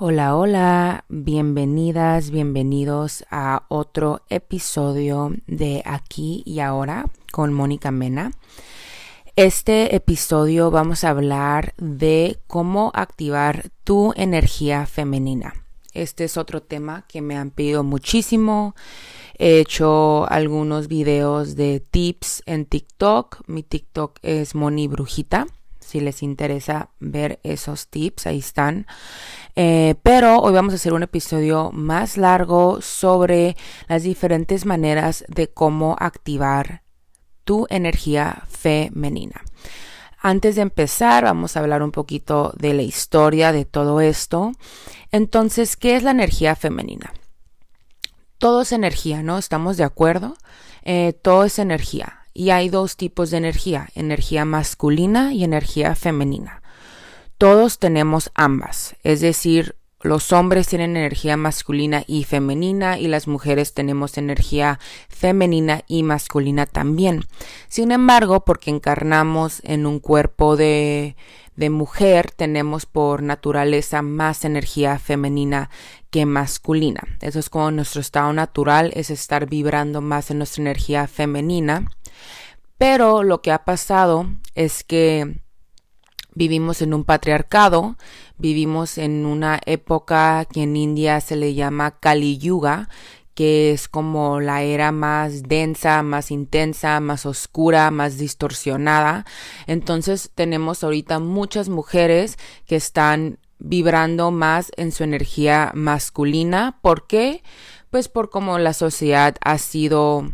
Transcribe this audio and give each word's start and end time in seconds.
Hola, 0.00 0.36
hola, 0.36 1.04
bienvenidas, 1.08 2.30
bienvenidos 2.30 3.24
a 3.32 3.64
otro 3.66 4.22
episodio 4.28 5.32
de 5.48 5.82
Aquí 5.84 6.44
y 6.46 6.60
Ahora 6.60 7.06
con 7.32 7.52
Mónica 7.52 7.90
Mena. 7.90 8.30
Este 9.34 9.96
episodio 9.96 10.70
vamos 10.70 11.02
a 11.02 11.10
hablar 11.10 11.74
de 11.78 12.38
cómo 12.46 12.92
activar 12.94 13.70
tu 13.82 14.12
energía 14.14 14.86
femenina. 14.86 15.52
Este 15.94 16.22
es 16.22 16.36
otro 16.36 16.62
tema 16.62 17.04
que 17.08 17.20
me 17.20 17.36
han 17.36 17.50
pedido 17.50 17.82
muchísimo. 17.82 18.76
He 19.36 19.58
hecho 19.58 20.30
algunos 20.30 20.86
videos 20.86 21.56
de 21.56 21.80
tips 21.80 22.44
en 22.46 22.66
TikTok. 22.66 23.40
Mi 23.48 23.64
TikTok 23.64 24.20
es 24.22 24.54
Moni 24.54 24.86
Brujita. 24.86 25.48
Si 25.88 26.00
les 26.00 26.22
interesa 26.22 26.90
ver 27.00 27.40
esos 27.44 27.88
tips, 27.88 28.26
ahí 28.26 28.40
están. 28.40 28.86
Eh, 29.56 29.94
pero 30.02 30.38
hoy 30.38 30.52
vamos 30.52 30.74
a 30.74 30.76
hacer 30.76 30.92
un 30.92 31.02
episodio 31.02 31.70
más 31.72 32.18
largo 32.18 32.82
sobre 32.82 33.56
las 33.88 34.02
diferentes 34.02 34.66
maneras 34.66 35.24
de 35.28 35.48
cómo 35.48 35.96
activar 35.98 36.82
tu 37.44 37.66
energía 37.70 38.42
femenina. 38.50 39.40
Antes 40.20 40.56
de 40.56 40.60
empezar, 40.60 41.24
vamos 41.24 41.56
a 41.56 41.60
hablar 41.60 41.82
un 41.82 41.92
poquito 41.92 42.52
de 42.58 42.74
la 42.74 42.82
historia 42.82 43.50
de 43.52 43.64
todo 43.64 44.02
esto. 44.02 44.52
Entonces, 45.10 45.74
¿qué 45.78 45.96
es 45.96 46.02
la 46.02 46.10
energía 46.10 46.54
femenina? 46.54 47.14
Todo 48.36 48.60
es 48.60 48.72
energía, 48.72 49.22
¿no? 49.22 49.38
¿Estamos 49.38 49.78
de 49.78 49.84
acuerdo? 49.84 50.36
Eh, 50.82 51.14
todo 51.14 51.44
es 51.44 51.58
energía. 51.58 52.17
Y 52.34 52.50
hay 52.50 52.68
dos 52.68 52.96
tipos 52.96 53.30
de 53.30 53.38
energía, 53.38 53.88
energía 53.94 54.44
masculina 54.44 55.32
y 55.32 55.44
energía 55.44 55.94
femenina. 55.94 56.62
Todos 57.38 57.78
tenemos 57.78 58.30
ambas, 58.34 58.96
es 59.02 59.20
decir, 59.20 59.76
los 60.00 60.32
hombres 60.32 60.68
tienen 60.68 60.96
energía 60.96 61.36
masculina 61.36 62.04
y 62.06 62.22
femenina 62.22 62.98
y 62.98 63.08
las 63.08 63.26
mujeres 63.26 63.74
tenemos 63.74 64.16
energía 64.16 64.78
femenina 65.08 65.82
y 65.88 66.04
masculina 66.04 66.66
también. 66.66 67.24
Sin 67.68 67.90
embargo, 67.90 68.44
porque 68.44 68.70
encarnamos 68.70 69.60
en 69.64 69.86
un 69.86 69.98
cuerpo 69.98 70.56
de, 70.56 71.16
de 71.56 71.70
mujer, 71.70 72.30
tenemos 72.30 72.86
por 72.86 73.24
naturaleza 73.24 74.00
más 74.02 74.44
energía 74.44 75.00
femenina 75.00 75.68
que 76.10 76.26
masculina. 76.26 77.02
Eso 77.20 77.40
es 77.40 77.50
como 77.50 77.72
nuestro 77.72 78.00
estado 78.00 78.32
natural, 78.32 78.92
es 78.94 79.10
estar 79.10 79.46
vibrando 79.46 80.00
más 80.00 80.30
en 80.30 80.38
nuestra 80.38 80.62
energía 80.62 81.08
femenina. 81.08 81.90
Pero 82.78 83.24
lo 83.24 83.42
que 83.42 83.50
ha 83.50 83.64
pasado 83.64 84.26
es 84.54 84.84
que 84.84 85.40
vivimos 86.34 86.80
en 86.80 86.94
un 86.94 87.04
patriarcado, 87.04 87.96
vivimos 88.38 88.96
en 88.96 89.26
una 89.26 89.60
época 89.66 90.46
que 90.46 90.62
en 90.62 90.76
India 90.76 91.20
se 91.20 91.34
le 91.34 91.54
llama 91.54 91.98
Kali 91.98 92.38
Yuga, 92.38 92.88
que 93.34 93.72
es 93.72 93.88
como 93.88 94.40
la 94.40 94.62
era 94.62 94.90
más 94.92 95.44
densa, 95.44 96.02
más 96.02 96.30
intensa, 96.30 96.98
más 97.00 97.26
oscura, 97.26 97.90
más 97.90 98.18
distorsionada. 98.18 99.26
Entonces 99.66 100.30
tenemos 100.34 100.82
ahorita 100.82 101.18
muchas 101.18 101.68
mujeres 101.68 102.36
que 102.66 102.76
están 102.76 103.38
vibrando 103.58 104.30
más 104.30 104.70
en 104.76 104.92
su 104.92 105.04
energía 105.04 105.72
masculina. 105.74 106.78
¿Por 106.82 107.06
qué? 107.06 107.42
Pues 107.90 108.08
por 108.08 108.30
cómo 108.30 108.58
la 108.58 108.72
sociedad 108.72 109.36
ha 109.40 109.58
sido 109.58 110.32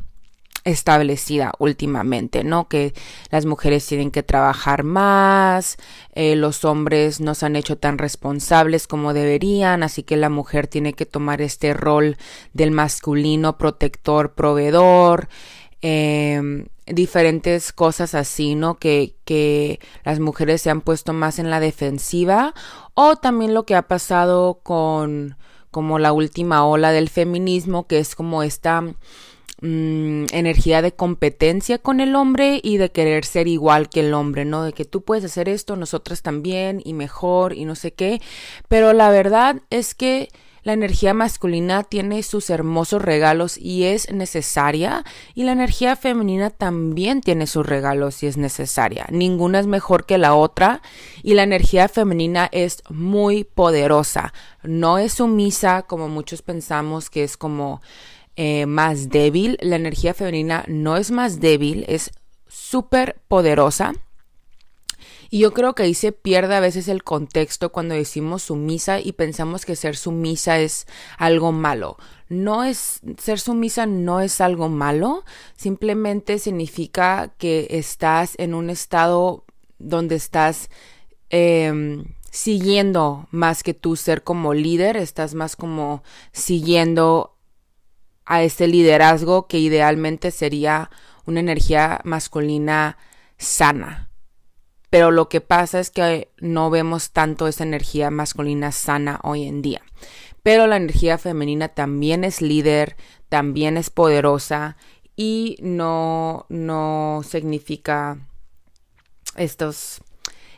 establecida 0.64 1.52
últimamente, 1.58 2.42
¿no? 2.42 2.68
Que 2.68 2.94
las 3.30 3.46
mujeres 3.46 3.86
tienen 3.86 4.10
que 4.10 4.22
trabajar 4.22 4.82
más, 4.82 5.76
eh, 6.12 6.36
los 6.36 6.64
hombres 6.64 7.20
no 7.20 7.34
se 7.34 7.46
han 7.46 7.56
hecho 7.56 7.76
tan 7.76 7.98
responsables 7.98 8.86
como 8.86 9.12
deberían, 9.12 9.82
así 9.82 10.02
que 10.02 10.16
la 10.16 10.30
mujer 10.30 10.66
tiene 10.66 10.94
que 10.94 11.06
tomar 11.06 11.42
este 11.42 11.74
rol 11.74 12.16
del 12.54 12.70
masculino 12.70 13.58
protector, 13.58 14.34
proveedor, 14.34 15.28
em, 15.82 16.66
diferentes 16.86 17.72
cosas 17.72 18.14
así, 18.14 18.54
¿no? 18.54 18.78
Que, 18.78 19.14
que 19.24 19.80
las 20.04 20.18
mujeres 20.20 20.62
se 20.62 20.70
han 20.70 20.80
puesto 20.80 21.12
más 21.12 21.38
en 21.38 21.50
la 21.50 21.60
defensiva 21.60 22.54
o 22.94 23.16
también 23.16 23.54
lo 23.54 23.64
que 23.64 23.74
ha 23.74 23.82
pasado 23.82 24.60
con 24.62 25.36
como 25.70 25.98
la 25.98 26.12
última 26.12 26.64
ola 26.64 26.92
del 26.92 27.08
feminismo, 27.08 27.88
que 27.88 27.98
es 27.98 28.14
como 28.14 28.44
esta 28.44 28.84
Mm, 29.66 30.26
energía 30.32 30.82
de 30.82 30.92
competencia 30.92 31.78
con 31.78 32.00
el 32.00 32.16
hombre 32.16 32.60
y 32.62 32.76
de 32.76 32.92
querer 32.92 33.24
ser 33.24 33.48
igual 33.48 33.88
que 33.88 34.00
el 34.00 34.12
hombre, 34.12 34.44
¿no? 34.44 34.62
De 34.62 34.74
que 34.74 34.84
tú 34.84 35.00
puedes 35.00 35.24
hacer 35.24 35.48
esto, 35.48 35.74
nosotras 35.74 36.20
también 36.20 36.82
y 36.84 36.92
mejor 36.92 37.54
y 37.54 37.64
no 37.64 37.74
sé 37.74 37.94
qué. 37.94 38.20
Pero 38.68 38.92
la 38.92 39.08
verdad 39.08 39.62
es 39.70 39.94
que 39.94 40.28
la 40.64 40.74
energía 40.74 41.14
masculina 41.14 41.82
tiene 41.82 42.22
sus 42.22 42.50
hermosos 42.50 43.00
regalos 43.00 43.56
y 43.56 43.84
es 43.84 44.12
necesaria 44.12 45.02
y 45.34 45.44
la 45.44 45.52
energía 45.52 45.96
femenina 45.96 46.50
también 46.50 47.22
tiene 47.22 47.46
sus 47.46 47.64
regalos 47.64 48.22
y 48.22 48.26
es 48.26 48.36
necesaria. 48.36 49.06
Ninguna 49.10 49.60
es 49.60 49.66
mejor 49.66 50.04
que 50.04 50.18
la 50.18 50.34
otra 50.34 50.82
y 51.22 51.32
la 51.32 51.42
energía 51.42 51.88
femenina 51.88 52.50
es 52.52 52.82
muy 52.90 53.44
poderosa. 53.44 54.34
No 54.62 54.98
es 54.98 55.14
sumisa 55.14 55.84
como 55.84 56.08
muchos 56.08 56.42
pensamos 56.42 57.08
que 57.08 57.24
es 57.24 57.38
como 57.38 57.80
eh, 58.36 58.66
más 58.66 59.08
débil. 59.10 59.58
La 59.60 59.76
energía 59.76 60.14
femenina 60.14 60.64
no 60.68 60.96
es 60.96 61.10
más 61.10 61.40
débil, 61.40 61.84
es 61.88 62.10
súper 62.48 63.20
poderosa. 63.28 63.92
Y 65.30 65.40
yo 65.40 65.52
creo 65.52 65.74
que 65.74 65.82
ahí 65.82 65.94
se 65.94 66.12
pierde 66.12 66.54
a 66.54 66.60
veces 66.60 66.86
el 66.86 67.02
contexto 67.02 67.72
cuando 67.72 67.94
decimos 67.94 68.44
sumisa 68.44 69.00
y 69.00 69.12
pensamos 69.12 69.64
que 69.64 69.74
ser 69.74 69.96
sumisa 69.96 70.60
es 70.60 70.86
algo 71.18 71.50
malo. 71.50 71.96
No 72.28 72.62
es, 72.62 73.00
ser 73.18 73.40
sumisa 73.40 73.84
no 73.86 74.20
es 74.20 74.40
algo 74.40 74.68
malo, 74.68 75.24
simplemente 75.56 76.38
significa 76.38 77.32
que 77.36 77.66
estás 77.70 78.34
en 78.38 78.54
un 78.54 78.70
estado 78.70 79.44
donde 79.78 80.14
estás 80.14 80.70
em, 81.30 82.04
siguiendo 82.30 83.26
más 83.30 83.62
que 83.62 83.74
tú 83.74 83.96
ser 83.96 84.22
como 84.22 84.54
líder, 84.54 84.96
estás 84.96 85.34
más 85.34 85.56
como 85.56 86.02
siguiendo 86.32 87.33
a 88.26 88.42
ese 88.42 88.66
liderazgo 88.66 89.46
que 89.46 89.58
idealmente 89.58 90.30
sería 90.30 90.90
una 91.26 91.40
energía 91.40 92.00
masculina 92.04 92.98
sana. 93.38 94.10
Pero 94.90 95.10
lo 95.10 95.28
que 95.28 95.40
pasa 95.40 95.80
es 95.80 95.90
que 95.90 96.32
no 96.38 96.70
vemos 96.70 97.10
tanto 97.10 97.48
esa 97.48 97.64
energía 97.64 98.10
masculina 98.10 98.70
sana 98.70 99.20
hoy 99.24 99.44
en 99.44 99.60
día. 99.60 99.82
Pero 100.42 100.66
la 100.66 100.76
energía 100.76 101.18
femenina 101.18 101.68
también 101.68 102.22
es 102.22 102.40
líder, 102.40 102.96
también 103.28 103.76
es 103.76 103.90
poderosa 103.90 104.76
y 105.16 105.56
no, 105.60 106.46
no 106.48 107.22
significa 107.28 108.18
estos 109.36 110.02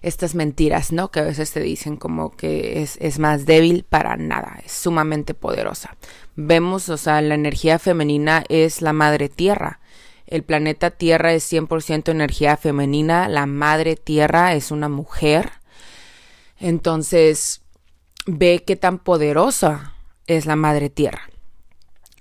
estas 0.06 0.34
mentiras, 0.36 0.92
¿no? 0.92 1.10
Que 1.10 1.20
a 1.20 1.24
veces 1.24 1.50
te 1.50 1.60
dicen 1.60 1.96
como 1.96 2.36
que 2.36 2.82
es, 2.82 2.96
es, 3.00 3.18
más 3.18 3.44
débil 3.44 3.84
para 3.88 4.16
nada, 4.16 4.60
es 4.64 4.72
sumamente 4.72 5.34
poderosa. 5.34 5.96
Vemos, 6.36 6.88
o 6.88 6.96
sea, 6.96 7.20
la 7.22 7.34
energía 7.34 7.78
femenina 7.78 8.44
es 8.48 8.82
la 8.82 8.92
madre 8.92 9.28
tierra. 9.28 9.80
El 10.26 10.42
planeta 10.42 10.90
Tierra 10.90 11.32
es 11.34 11.52
100% 11.52 12.10
energía 12.10 12.56
femenina, 12.56 13.28
la 13.28 13.46
madre 13.46 13.94
tierra 13.94 14.54
es 14.54 14.72
una 14.72 14.88
mujer. 14.88 15.52
Entonces, 16.58 17.62
ve 18.26 18.64
qué 18.66 18.74
tan 18.74 18.98
poderosa 18.98 19.94
es 20.26 20.46
la 20.46 20.56
madre 20.56 20.90
tierra 20.90 21.22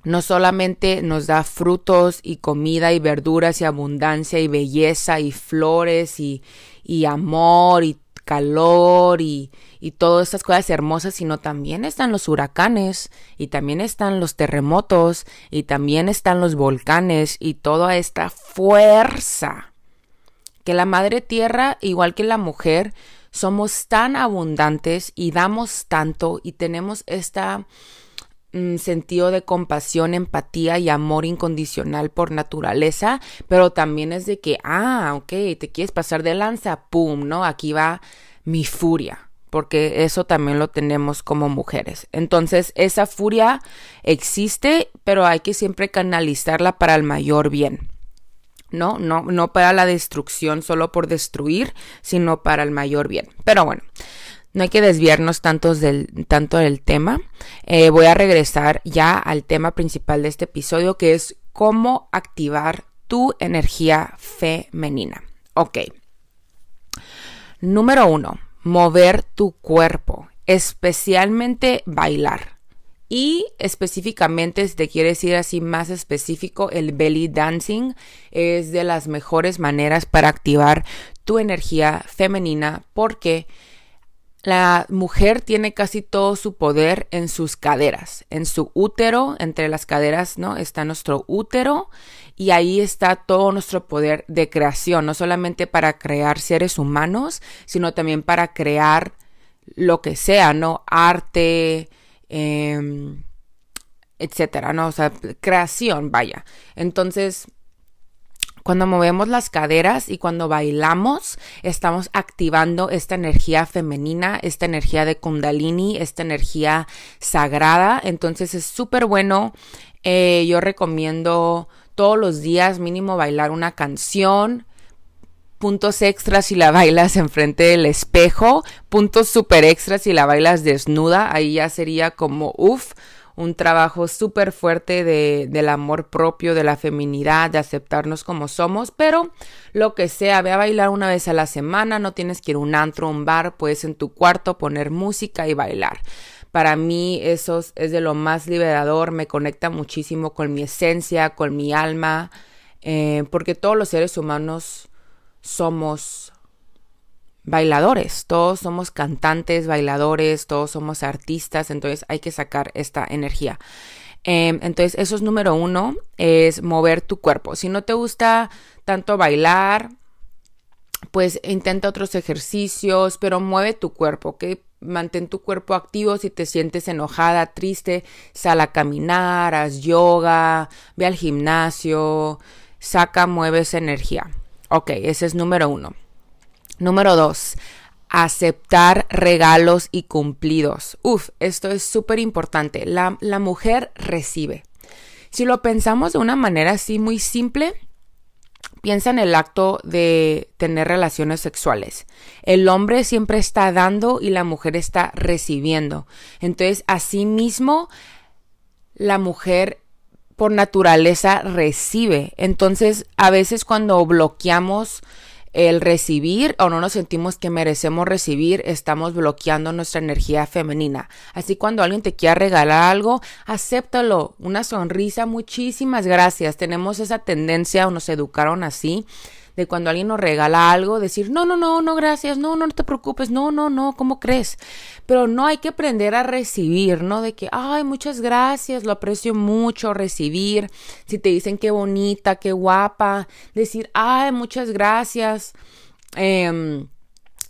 no 0.05 0.21
solamente 0.21 1.01
nos 1.01 1.27
da 1.27 1.43
frutos 1.43 2.19
y 2.21 2.37
comida 2.37 2.93
y 2.93 2.99
verduras 2.99 3.59
y 3.59 3.65
abundancia 3.65 4.39
y 4.39 4.47
belleza 4.47 5.19
y 5.19 5.31
flores 5.31 6.19
y, 6.19 6.43
y 6.85 7.05
amor 7.05 7.83
y 7.83 7.97
calor 8.23 9.21
y, 9.21 9.51
y 9.79 9.91
todas 9.91 10.27
estas 10.27 10.43
cosas 10.43 10.69
hermosas, 10.69 11.15
sino 11.15 11.39
también 11.39 11.85
están 11.85 12.11
los 12.11 12.27
huracanes 12.27 13.11
y 13.37 13.47
también 13.47 13.81
están 13.81 14.19
los 14.19 14.35
terremotos 14.35 15.25
y 15.51 15.63
también 15.63 16.09
están 16.09 16.41
los 16.41 16.55
volcanes 16.55 17.37
y 17.39 17.55
toda 17.55 17.97
esta 17.97 18.29
fuerza. 18.29 19.73
Que 20.63 20.73
la 20.73 20.85
madre 20.85 21.21
tierra, 21.21 21.77
igual 21.81 22.15
que 22.15 22.23
la 22.23 22.37
mujer, 22.37 22.93
somos 23.31 23.87
tan 23.87 24.15
abundantes 24.15 25.11
y 25.13 25.31
damos 25.31 25.85
tanto 25.87 26.39
y 26.41 26.53
tenemos 26.53 27.03
esta 27.05 27.67
sentido 28.77 29.31
de 29.31 29.43
compasión, 29.43 30.13
empatía 30.13 30.79
y 30.79 30.89
amor 30.89 31.25
incondicional 31.25 32.09
por 32.09 32.31
naturaleza, 32.31 33.21
pero 33.47 33.71
también 33.71 34.13
es 34.13 34.25
de 34.25 34.39
que, 34.39 34.57
ah, 34.63 35.13
ok, 35.15 35.57
te 35.59 35.69
quieres 35.71 35.91
pasar 35.91 36.23
de 36.23 36.35
lanza, 36.35 36.85
pum, 36.89 37.27
¿no? 37.27 37.45
Aquí 37.45 37.73
va 37.73 38.01
mi 38.43 38.63
furia, 38.63 39.29
porque 39.49 40.03
eso 40.03 40.25
también 40.25 40.59
lo 40.59 40.69
tenemos 40.69 41.23
como 41.23 41.49
mujeres. 41.49 42.07
Entonces, 42.11 42.71
esa 42.75 43.05
furia 43.05 43.61
existe, 44.03 44.89
pero 45.03 45.25
hay 45.25 45.41
que 45.41 45.53
siempre 45.53 45.89
canalizarla 45.89 46.77
para 46.77 46.95
el 46.95 47.03
mayor 47.03 47.49
bien. 47.49 47.89
No, 48.71 48.97
no, 48.99 49.23
no 49.23 49.53
para 49.53 49.73
la 49.73 49.85
destrucción 49.85 50.61
solo 50.61 50.91
por 50.91 51.07
destruir, 51.07 51.73
sino 52.01 52.43
para 52.43 52.63
el 52.63 52.71
mayor 52.71 53.07
bien. 53.07 53.29
Pero 53.43 53.63
bueno, 53.63 53.83
no 54.55 54.63
hay 54.63 54.69
que 54.69 54.81
desviarnos 54.81 55.41
tanto 55.41 55.75
del, 55.75 56.07
tanto 56.29 56.57
del 56.57 56.79
tema. 56.81 57.19
Eh, 57.65 57.89
voy 57.89 58.05
a 58.05 58.13
regresar 58.13 58.81
ya 58.85 59.17
al 59.17 59.43
tema 59.43 59.75
principal 59.75 60.23
de 60.23 60.29
este 60.29 60.45
episodio, 60.45 60.97
que 60.97 61.13
es 61.13 61.35
cómo 61.51 62.07
activar 62.13 62.85
tu 63.07 63.33
energía 63.39 64.13
femenina. 64.17 65.25
Ok. 65.55 65.79
Número 67.59 68.07
uno, 68.07 68.39
mover 68.63 69.23
tu 69.23 69.51
cuerpo, 69.51 70.29
especialmente 70.45 71.83
bailar. 71.85 72.59
Y 73.09 73.47
específicamente, 73.59 74.65
si 74.69 74.75
te 74.75 74.87
quieres 74.87 75.21
ir 75.25 75.35
así 75.35 75.59
más 75.59 75.89
específico, 75.89 76.71
el 76.71 76.93
belly 76.93 77.27
dancing 77.27 77.93
es 78.31 78.71
de 78.71 78.85
las 78.85 79.09
mejores 79.09 79.59
maneras 79.59 80.05
para 80.05 80.29
activar 80.29 80.85
tu 81.25 81.39
energía 81.39 82.05
femenina 82.07 82.83
porque 82.93 83.47
la 84.45 84.85
mujer 84.89 85.41
tiene 85.41 85.73
casi 85.73 86.03
todo 86.03 86.35
su 86.35 86.55
poder 86.55 87.07
en 87.09 87.29
sus 87.29 87.55
caderas, 87.57 88.25
en 88.29 88.45
su 88.45 88.69
útero, 88.75 89.35
entre 89.39 89.69
las 89.69 89.87
caderas, 89.87 90.37
¿no? 90.37 90.55
Está 90.55 90.85
nuestro 90.85 91.25
útero 91.27 91.89
y 92.35 92.51
ahí 92.51 92.79
está 92.79 93.15
todo 93.15 93.51
nuestro 93.51 93.87
poder 93.87 94.23
de 94.27 94.51
creación, 94.51 95.07
no 95.07 95.15
solamente 95.15 95.65
para 95.65 95.97
crear 95.97 96.37
seres 96.39 96.77
humanos, 96.77 97.41
sino 97.65 97.95
también 97.95 98.21
para 98.21 98.53
crear 98.53 99.13
lo 99.75 100.03
que 100.03 100.15
sea, 100.15 100.53
¿no? 100.53 100.83
Arte, 100.85 101.89
eh, 102.29 103.17
etcétera, 104.19 104.73
¿no? 104.73 104.87
O 104.87 104.91
sea, 104.91 105.11
creación, 105.41 106.11
vaya. 106.11 106.45
Entonces, 106.75 107.47
cuando 108.63 108.87
movemos 108.87 109.27
las 109.27 109.51
caderas 109.51 110.09
y 110.09 110.17
cuando 110.17 110.47
bailamos, 110.47 111.37
estamos 111.61 112.09
activando 112.13 112.89
esta 112.89 113.13
energía 113.13 113.67
femenina, 113.67 114.39
esta 114.41 114.65
energía 114.65 115.05
de 115.05 115.17
kundalini, 115.17 115.97
esta 115.97 116.23
energía 116.23 116.87
sagrada. 117.19 118.01
Entonces 118.03 118.55
es 118.55 118.65
súper 118.65 119.05
bueno. 119.05 119.53
Eh, 120.03 120.45
yo 120.47 120.61
recomiendo 120.61 121.67
todos 121.93 122.17
los 122.17 122.41
días 122.41 122.79
mínimo 122.79 123.17
bailar 123.17 123.51
una 123.51 123.73
canción 123.73 124.65
puntos 125.57 126.01
extras 126.01 126.47
si 126.47 126.55
la 126.55 126.71
bailas 126.71 127.15
enfrente 127.15 127.63
del 127.63 127.85
espejo, 127.85 128.63
puntos 128.89 129.29
super 129.29 129.63
extras 129.63 130.03
si 130.03 130.13
la 130.13 130.25
bailas 130.25 130.63
desnuda, 130.63 131.33
ahí 131.33 131.53
ya 131.53 131.69
sería 131.69 132.11
como 132.11 132.53
uff, 132.57 132.93
un 133.35 133.55
trabajo 133.55 134.07
súper 134.07 134.51
fuerte 134.51 135.03
de, 135.03 135.47
del 135.49 135.69
amor 135.69 136.09
propio, 136.09 136.53
de 136.55 136.63
la 136.63 136.77
feminidad, 136.77 137.49
de 137.49 137.57
aceptarnos 137.57 138.23
como 138.23 138.47
somos, 138.47 138.91
pero 138.91 139.31
lo 139.73 139.93
que 139.93 140.07
sea, 140.07 140.41
ve 140.41 140.51
a 140.51 140.57
bailar 140.57 140.89
una 140.89 141.09
vez 141.09 141.27
a 141.27 141.33
la 141.33 141.45
semana, 141.45 141.99
no 141.99 142.13
tienes 142.13 142.41
que 142.41 142.51
ir 142.51 142.55
a 142.55 142.59
un 142.59 142.75
antro, 142.75 143.09
un 143.09 143.25
bar, 143.25 143.57
puedes 143.57 143.83
en 143.83 143.95
tu 143.95 144.13
cuarto 144.13 144.57
poner 144.57 144.89
música 144.89 145.47
y 145.47 145.53
bailar. 145.53 145.99
Para 146.51 146.77
mí 146.77 147.19
eso 147.21 147.59
es 147.75 147.91
de 147.91 147.99
lo 147.99 148.13
más 148.13 148.47
liberador, 148.47 149.11
me 149.11 149.27
conecta 149.27 149.69
muchísimo 149.69 150.33
con 150.33 150.53
mi 150.53 150.63
esencia, 150.63 151.31
con 151.31 151.55
mi 151.57 151.73
alma, 151.73 152.31
eh, 152.81 153.25
porque 153.29 153.55
todos 153.55 153.75
los 153.75 153.89
seres 153.89 154.17
humanos 154.17 154.87
somos 155.41 156.31
bailadores, 157.45 158.25
todos 158.25 158.59
somos 158.59 158.91
cantantes, 158.91 159.67
bailadores, 159.67 160.47
todos 160.47 160.71
somos 160.71 161.03
artistas, 161.03 161.71
entonces 161.71 162.05
hay 162.07 162.19
que 162.19 162.31
sacar 162.31 162.71
esta 162.73 163.05
energía. 163.07 163.59
Em, 164.23 164.59
entonces, 164.63 164.95
eso 164.97 165.15
es 165.15 165.21
número 165.21 165.53
uno, 165.53 165.95
es 166.17 166.63
mover 166.63 167.01
tu 167.01 167.17
cuerpo. 167.17 167.55
Si 167.55 167.69
no 167.69 167.83
te 167.83 167.93
gusta 167.93 168.49
tanto 168.83 169.17
bailar, 169.17 169.89
pues 171.11 171.39
intenta 171.43 171.89
otros 171.89 172.15
ejercicios, 172.15 173.17
pero 173.19 173.39
mueve 173.39 173.73
tu 173.73 173.93
cuerpo, 173.93 174.29
¿ok? 174.29 174.45
Mantén 174.81 175.27
tu 175.27 175.41
cuerpo 175.41 175.75
activo 175.75 176.17
si 176.17 176.29
te 176.29 176.45
sientes 176.45 176.87
enojada, 176.87 177.47
triste, 177.47 178.03
sal 178.33 178.61
a 178.61 178.71
caminar, 178.71 179.53
haz 179.55 179.81
yoga, 179.81 180.69
ve 180.95 181.05
al 181.05 181.15
gimnasio, 181.15 182.39
saca, 182.79 183.27
mueve 183.27 183.59
esa 183.59 183.77
energía. 183.77 184.29
Ok, 184.69 184.91
ese 184.95 185.27
es 185.27 185.35
número 185.35 185.69
uno. 185.69 185.93
Número 186.77 187.15
dos, 187.15 187.55
aceptar 188.09 189.07
regalos 189.09 189.89
y 189.91 190.03
cumplidos. 190.03 190.97
Uf, 191.01 191.29
esto 191.39 191.71
es 191.71 191.83
súper 191.83 192.19
importante. 192.19 192.85
La, 192.85 193.17
la, 193.21 193.39
mujer 193.39 193.91
recibe. 193.95 194.63
Si 195.29 195.45
lo 195.45 195.61
pensamos 195.61 196.13
de 196.13 196.19
una 196.19 196.35
manera 196.35 196.71
así 196.71 196.99
muy 196.99 197.19
simple, 197.19 197.73
piensa 198.81 199.09
en 199.09 199.19
el 199.19 199.35
acto 199.35 199.79
de 199.83 200.49
tener 200.57 200.87
relaciones 200.87 201.41
sexuales. 201.41 202.05
El 202.43 202.67
hombre 202.69 203.03
siempre 203.03 203.37
está 203.37 203.71
dando 203.71 204.19
y 204.21 204.29
la 204.29 204.43
mujer 204.43 204.75
está 204.75 205.11
recibiendo. 205.15 206.07
Entonces, 206.39 206.83
así 206.87 207.25
mismo, 207.25 207.89
la 208.93 209.17
mujer 209.17 209.79
por 210.35 210.51
naturaleza 210.51 211.41
recibe. 211.41 212.33
Entonces, 212.37 213.05
a 213.17 213.29
veces 213.29 213.65
cuando 213.65 214.05
bloqueamos 214.05 215.01
el 215.55 215.79
recibir 215.79 216.53
o 216.59 216.69
no 216.69 216.81
nos 216.81 216.91
sentimos 216.91 217.37
que 217.37 217.49
merecemos 217.49 218.05
recibir, 218.05 218.61
estamos 218.65 219.13
bloqueando 219.13 219.71
nuestra 219.71 219.99
energía 219.99 220.45
femenina. 220.45 221.09
Así 221.33 221.55
cuando 221.55 221.81
alguien 221.81 222.01
te 222.01 222.13
quiera 222.13 222.35
regalar 222.35 222.83
algo, 222.91 223.21
acéptalo, 223.45 224.35
una 224.37 224.65
sonrisa, 224.65 225.25
muchísimas 225.25 226.05
gracias. 226.05 226.57
Tenemos 226.57 226.99
esa 226.99 227.19
tendencia 227.19 227.87
o 227.87 227.91
nos 227.91 228.09
educaron 228.09 228.63
así 228.63 229.05
de 229.55 229.67
cuando 229.67 229.89
alguien 229.89 230.07
nos 230.07 230.19
regala 230.19 230.71
algo, 230.71 230.99
decir, 230.99 231.29
no, 231.29 231.45
no, 231.45 231.57
no, 231.57 231.81
no, 231.81 231.95
gracias, 231.95 232.37
no, 232.37 232.55
no, 232.55 232.67
no 232.67 232.73
te 232.73 232.83
preocupes, 232.83 233.29
no, 233.29 233.51
no, 233.51 233.69
no, 233.69 233.95
¿cómo 233.95 234.19
crees? 234.19 234.57
Pero 235.05 235.27
no 235.27 235.45
hay 235.45 235.57
que 235.57 235.69
aprender 235.69 236.15
a 236.15 236.23
recibir, 236.23 237.03
¿no? 237.03 237.21
De 237.21 237.33
que, 237.33 237.49
ay, 237.51 237.83
muchas 237.83 238.21
gracias, 238.21 238.83
lo 238.83 238.91
aprecio 238.91 239.33
mucho, 239.33 239.93
recibir, 239.93 240.69
si 241.05 241.19
te 241.19 241.29
dicen 241.29 241.57
qué 241.57 241.71
bonita, 241.71 242.35
qué 242.35 242.51
guapa, 242.51 243.27
decir, 243.53 243.89
ay, 243.93 244.31
muchas 244.31 244.71
gracias. 244.71 245.53
Eh, 246.15 246.85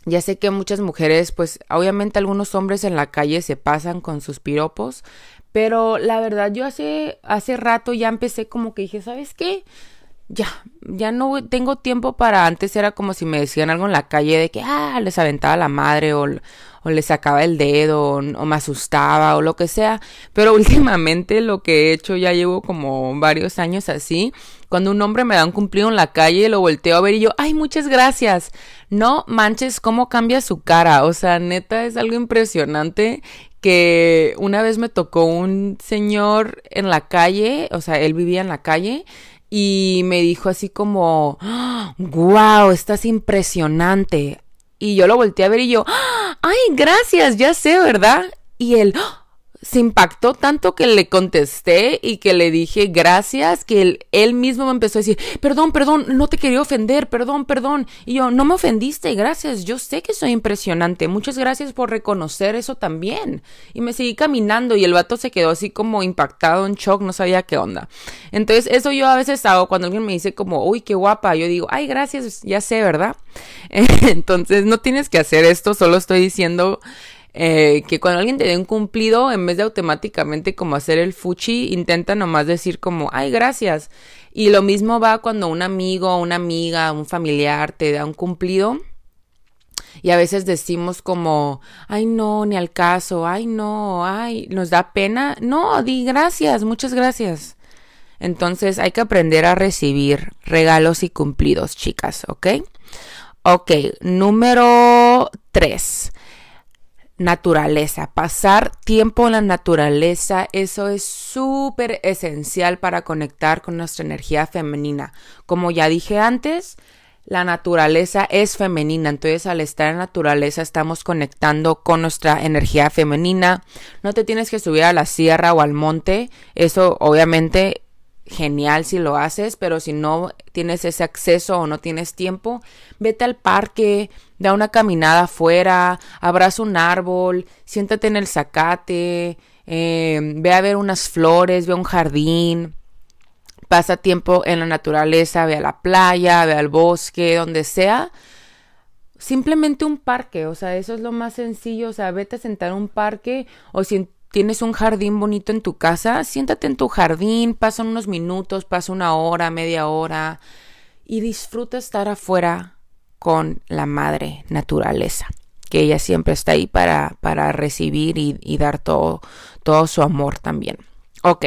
ya 0.05 0.21
sé 0.21 0.37
que 0.37 0.51
muchas 0.51 0.79
mujeres, 0.79 1.31
pues 1.31 1.59
obviamente 1.69 2.19
algunos 2.19 2.53
hombres 2.53 2.83
en 2.83 2.95
la 2.95 3.07
calle 3.07 3.41
se 3.41 3.57
pasan 3.57 4.01
con 4.01 4.21
sus 4.21 4.39
piropos, 4.39 5.03
pero 5.51 5.97
la 5.97 6.19
verdad 6.19 6.51
yo 6.53 6.65
hace, 6.65 7.19
hace 7.23 7.57
rato 7.57 7.91
ya 7.93 8.07
empecé 8.07 8.47
como 8.47 8.75
que 8.75 8.83
dije, 8.83 9.01
¿sabes 9.01 9.33
qué? 9.33 9.63
Ya, 10.27 10.47
ya 10.81 11.11
no 11.11 11.43
tengo 11.45 11.75
tiempo 11.75 12.17
para 12.17 12.47
antes 12.47 12.75
era 12.75 12.91
como 12.91 13.13
si 13.13 13.25
me 13.25 13.39
decían 13.39 13.69
algo 13.69 13.85
en 13.85 13.91
la 13.91 14.07
calle 14.07 14.37
de 14.37 14.49
que, 14.49 14.61
ah, 14.63 14.99
les 15.01 15.17
aventaba 15.19 15.55
la 15.55 15.69
madre 15.69 16.13
o, 16.13 16.25
o 16.85 16.89
les 16.91 17.05
sacaba 17.05 17.43
el 17.43 17.57
dedo 17.57 18.13
o, 18.13 18.21
me 18.21 18.55
asustaba 18.55 19.35
o 19.35 19.41
lo 19.41 19.55
que 19.55 19.67
sea. 19.67 20.01
Pero 20.33 20.53
últimamente 20.55 21.41
lo 21.41 21.61
que 21.63 21.89
he 21.89 21.93
hecho 21.93 22.15
ya 22.15 22.31
llevo 22.31 22.61
como 22.61 23.19
varios 23.19 23.59
años 23.59 23.89
así. 23.89 24.33
Cuando 24.69 24.91
un 24.91 25.01
hombre 25.01 25.25
me 25.25 25.35
da 25.35 25.45
un 25.45 25.51
cumplido 25.51 25.89
en 25.89 25.95
la 25.95 26.11
calle, 26.11 26.49
lo 26.49 26.59
volteo 26.59 26.97
a 26.97 27.01
ver 27.01 27.15
y 27.15 27.19
yo, 27.21 27.31
ay, 27.37 27.53
muchas 27.53 27.87
gracias. 27.87 28.51
No 28.89 29.25
manches 29.27 29.79
cómo 29.79 30.09
cambia 30.09 30.41
su 30.41 30.61
cara. 30.61 31.05
O 31.05 31.13
sea, 31.13 31.39
neta 31.39 31.85
es 31.85 31.97
algo 31.97 32.15
impresionante 32.15 33.23
que 33.61 34.35
una 34.37 34.61
vez 34.61 34.77
me 34.77 34.89
tocó 34.89 35.25
un 35.25 35.77
señor 35.83 36.61
en 36.69 36.89
la 36.91 37.07
calle, 37.07 37.67
o 37.71 37.81
sea, 37.81 37.99
él 37.99 38.13
vivía 38.13 38.41
en 38.41 38.47
la 38.47 38.61
calle 38.61 39.05
y 39.49 40.01
me 40.05 40.21
dijo 40.21 40.49
así 40.49 40.69
como, 40.69 41.37
wow, 41.97 42.71
estás 42.71 43.05
impresionante. 43.05 44.41
Y 44.79 44.95
yo 44.95 45.07
lo 45.07 45.15
volteé 45.15 45.45
a 45.45 45.49
ver 45.49 45.61
y 45.61 45.69
yo, 45.69 45.85
ay, 46.41 46.57
gracias, 46.71 47.37
ya 47.37 47.53
sé, 47.53 47.79
¿verdad? 47.79 48.25
Y 48.57 48.75
él, 48.75 48.93
se 49.65 49.79
impactó 49.79 50.35
tanto 50.35 50.75
que 50.75 50.85
le 50.85 51.09
contesté 51.09 51.99
y 52.03 52.17
que 52.17 52.35
le 52.35 52.51
dije 52.51 52.85
gracias, 52.85 53.65
que 53.65 53.99
él, 54.11 54.33
mismo 54.35 54.65
me 54.65 54.71
empezó 54.71 54.99
a 54.99 55.01
decir, 55.01 55.17
perdón, 55.41 55.71
perdón, 55.71 56.05
no 56.09 56.27
te 56.27 56.37
quería 56.37 56.61
ofender, 56.61 57.09
perdón, 57.09 57.45
perdón. 57.45 57.87
Y 58.05 58.13
yo, 58.13 58.29
no 58.29 58.45
me 58.45 58.53
ofendiste, 58.53 59.15
gracias, 59.15 59.65
yo 59.65 59.79
sé 59.79 60.03
que 60.03 60.13
soy 60.13 60.29
impresionante, 60.31 61.07
muchas 61.07 61.39
gracias 61.39 61.73
por 61.73 61.89
reconocer 61.89 62.53
eso 62.53 62.75
también. 62.75 63.41
Y 63.73 63.81
me 63.81 63.93
seguí 63.93 64.13
caminando 64.13 64.75
y 64.75 64.83
el 64.83 64.93
vato 64.93 65.17
se 65.17 65.31
quedó 65.31 65.49
así 65.49 65.71
como 65.71 66.03
impactado, 66.03 66.67
en 66.67 66.75
shock, 66.75 67.01
no 67.01 67.11
sabía 67.11 67.41
qué 67.41 67.57
onda. 67.57 67.89
Entonces, 68.31 68.67
eso 68.71 68.91
yo 68.91 69.07
a 69.07 69.15
veces 69.15 69.43
hago 69.47 69.67
cuando 69.67 69.87
alguien 69.87 70.05
me 70.05 70.13
dice 70.13 70.35
como, 70.35 70.63
uy, 70.63 70.81
qué 70.81 70.93
guapa, 70.93 71.35
yo 71.35 71.47
digo, 71.47 71.65
ay, 71.71 71.87
gracias, 71.87 72.43
ya 72.43 72.61
sé, 72.61 72.83
¿verdad? 72.83 73.15
Entonces, 73.69 74.63
no 74.63 74.77
tienes 74.77 75.09
que 75.09 75.17
hacer 75.17 75.43
esto, 75.43 75.73
solo 75.73 75.97
estoy 75.97 76.19
diciendo 76.19 76.79
eh, 77.37 77.83
que 77.85 77.99
cuando 77.99 78.19
alguien 78.19 78.37
te 78.37 78.45
dé 78.45 78.57
un 78.57 78.63
cumplido, 78.63 79.29
en 79.29 79.45
vez 79.45 79.57
de 79.57 79.63
automáticamente 79.63 80.55
como 80.55 80.77
hacer 80.77 80.97
el 80.99 81.11
fuchi, 81.11 81.73
intenta 81.73 82.15
nomás 82.15 82.47
decir 82.47 82.79
como, 82.79 83.09
ay, 83.11 83.29
gracias. 83.29 83.91
Y 84.31 84.51
lo 84.51 84.61
mismo 84.61 85.01
va 85.01 85.17
cuando 85.17 85.49
un 85.49 85.61
amigo, 85.61 86.17
una 86.17 86.35
amiga, 86.35 86.93
un 86.93 87.05
familiar 87.05 87.73
te 87.73 87.91
da 87.91 88.05
un 88.05 88.13
cumplido. 88.13 88.79
Y 90.01 90.11
a 90.11 90.17
veces 90.17 90.45
decimos 90.45 91.01
como, 91.01 91.59
ay 91.89 92.05
no, 92.05 92.45
ni 92.45 92.55
al 92.55 92.71
caso, 92.71 93.27
ay 93.27 93.47
no, 93.47 94.05
ay, 94.05 94.47
nos 94.49 94.69
da 94.69 94.93
pena. 94.93 95.35
No, 95.41 95.83
di 95.83 96.05
gracias, 96.05 96.63
muchas 96.63 96.93
gracias. 96.93 97.57
Entonces 98.19 98.79
hay 98.79 98.91
que 98.91 99.01
aprender 99.01 99.45
a 99.45 99.55
recibir 99.55 100.31
regalos 100.45 101.03
y 101.03 101.09
cumplidos, 101.09 101.75
chicas, 101.75 102.25
¿ok? 102.29 102.47
Ok, 103.43 103.71
número 103.99 105.29
tres 105.51 106.13
naturaleza, 107.17 108.11
pasar 108.13 108.71
tiempo 108.83 109.27
en 109.27 109.33
la 109.33 109.41
naturaleza, 109.41 110.47
eso 110.51 110.89
es 110.89 111.03
súper 111.03 111.99
esencial 112.03 112.77
para 112.77 113.03
conectar 113.03 113.61
con 113.61 113.77
nuestra 113.77 114.05
energía 114.05 114.47
femenina. 114.47 115.13
Como 115.45 115.71
ya 115.71 115.87
dije 115.87 116.19
antes, 116.19 116.77
la 117.25 117.43
naturaleza 117.43 118.27
es 118.29 118.57
femenina, 118.57 119.09
entonces 119.09 119.47
al 119.47 119.61
estar 119.61 119.91
en 119.91 119.97
naturaleza 119.97 120.61
estamos 120.61 121.03
conectando 121.03 121.81
con 121.81 122.01
nuestra 122.01 122.43
energía 122.43 122.89
femenina. 122.89 123.63
No 124.03 124.13
te 124.13 124.23
tienes 124.23 124.51
que 124.51 124.59
subir 124.59 124.83
a 124.83 124.93
la 124.93 125.05
sierra 125.05 125.53
o 125.53 125.61
al 125.61 125.73
monte, 125.73 126.29
eso 126.53 126.97
obviamente 126.99 127.81
genial 128.25 128.85
si 128.85 128.97
lo 128.99 129.17
haces, 129.17 129.55
pero 129.55 129.79
si 129.79 129.93
no 129.93 130.31
tienes 130.51 130.85
ese 130.85 131.03
acceso 131.03 131.59
o 131.59 131.67
no 131.67 131.79
tienes 131.79 132.15
tiempo, 132.15 132.61
vete 132.99 133.23
al 133.23 133.35
parque, 133.35 134.09
da 134.39 134.53
una 134.53 134.69
caminada 134.69 135.23
afuera, 135.23 135.99
abraza 136.21 136.63
un 136.63 136.75
árbol, 136.77 137.45
siéntate 137.65 138.07
en 138.07 138.15
el 138.15 138.27
zacate, 138.27 139.37
eh, 139.67 140.19
ve 140.37 140.53
a 140.53 140.61
ver 140.61 140.75
unas 140.75 141.09
flores, 141.09 141.67
ve 141.67 141.73
a 141.73 141.77
un 141.77 141.83
jardín, 141.83 142.75
pasa 143.67 143.97
tiempo 143.97 144.43
en 144.45 144.59
la 144.59 144.65
naturaleza, 144.65 145.45
ve 145.45 145.57
a 145.57 145.61
la 145.61 145.81
playa, 145.81 146.45
ve 146.45 146.53
al 146.53 146.67
bosque, 146.67 147.35
donde 147.35 147.63
sea. 147.63 148.11
Simplemente 149.17 149.85
un 149.85 149.97
parque, 149.97 150.45
o 150.45 150.55
sea, 150.55 150.75
eso 150.75 150.93
es 150.93 150.99
lo 150.99 151.11
más 151.11 151.33
sencillo, 151.33 151.89
o 151.89 151.93
sea, 151.93 152.11
vete 152.11 152.35
a 152.35 152.39
sentar 152.39 152.71
en 152.71 152.77
un 152.77 152.87
parque 152.89 153.47
o 153.71 153.83
si 153.83 154.09
tienes 154.35 154.61
un 154.61 154.73
jardín 154.73 155.17
bonito 155.17 155.53
en 155.53 155.61
tu 155.61 155.77
casa, 155.77 156.21
siéntate 156.25 156.67
en 156.67 156.75
tu 156.75 156.89
jardín, 156.89 157.53
pasa 157.53 157.83
unos 157.83 158.09
minutos, 158.09 158.65
pasa 158.65 158.91
una 158.91 159.15
hora, 159.15 159.49
media 159.49 159.87
hora 159.87 160.41
y 161.05 161.21
disfruta 161.21 161.77
estar 161.77 162.09
afuera 162.09 162.75
con 163.17 163.61
la 163.69 163.85
madre 163.85 164.43
naturaleza, 164.49 165.27
que 165.69 165.79
ella 165.79 165.99
siempre 165.99 166.33
está 166.33 166.51
ahí 166.51 166.67
para, 166.67 167.15
para 167.21 167.53
recibir 167.53 168.17
y, 168.17 168.57
dar 168.57 168.77
todo, 168.77 169.21
todo 169.63 169.87
su 169.87 170.01
amor 170.01 170.37
también. 170.37 170.79
Ok. 171.23 171.45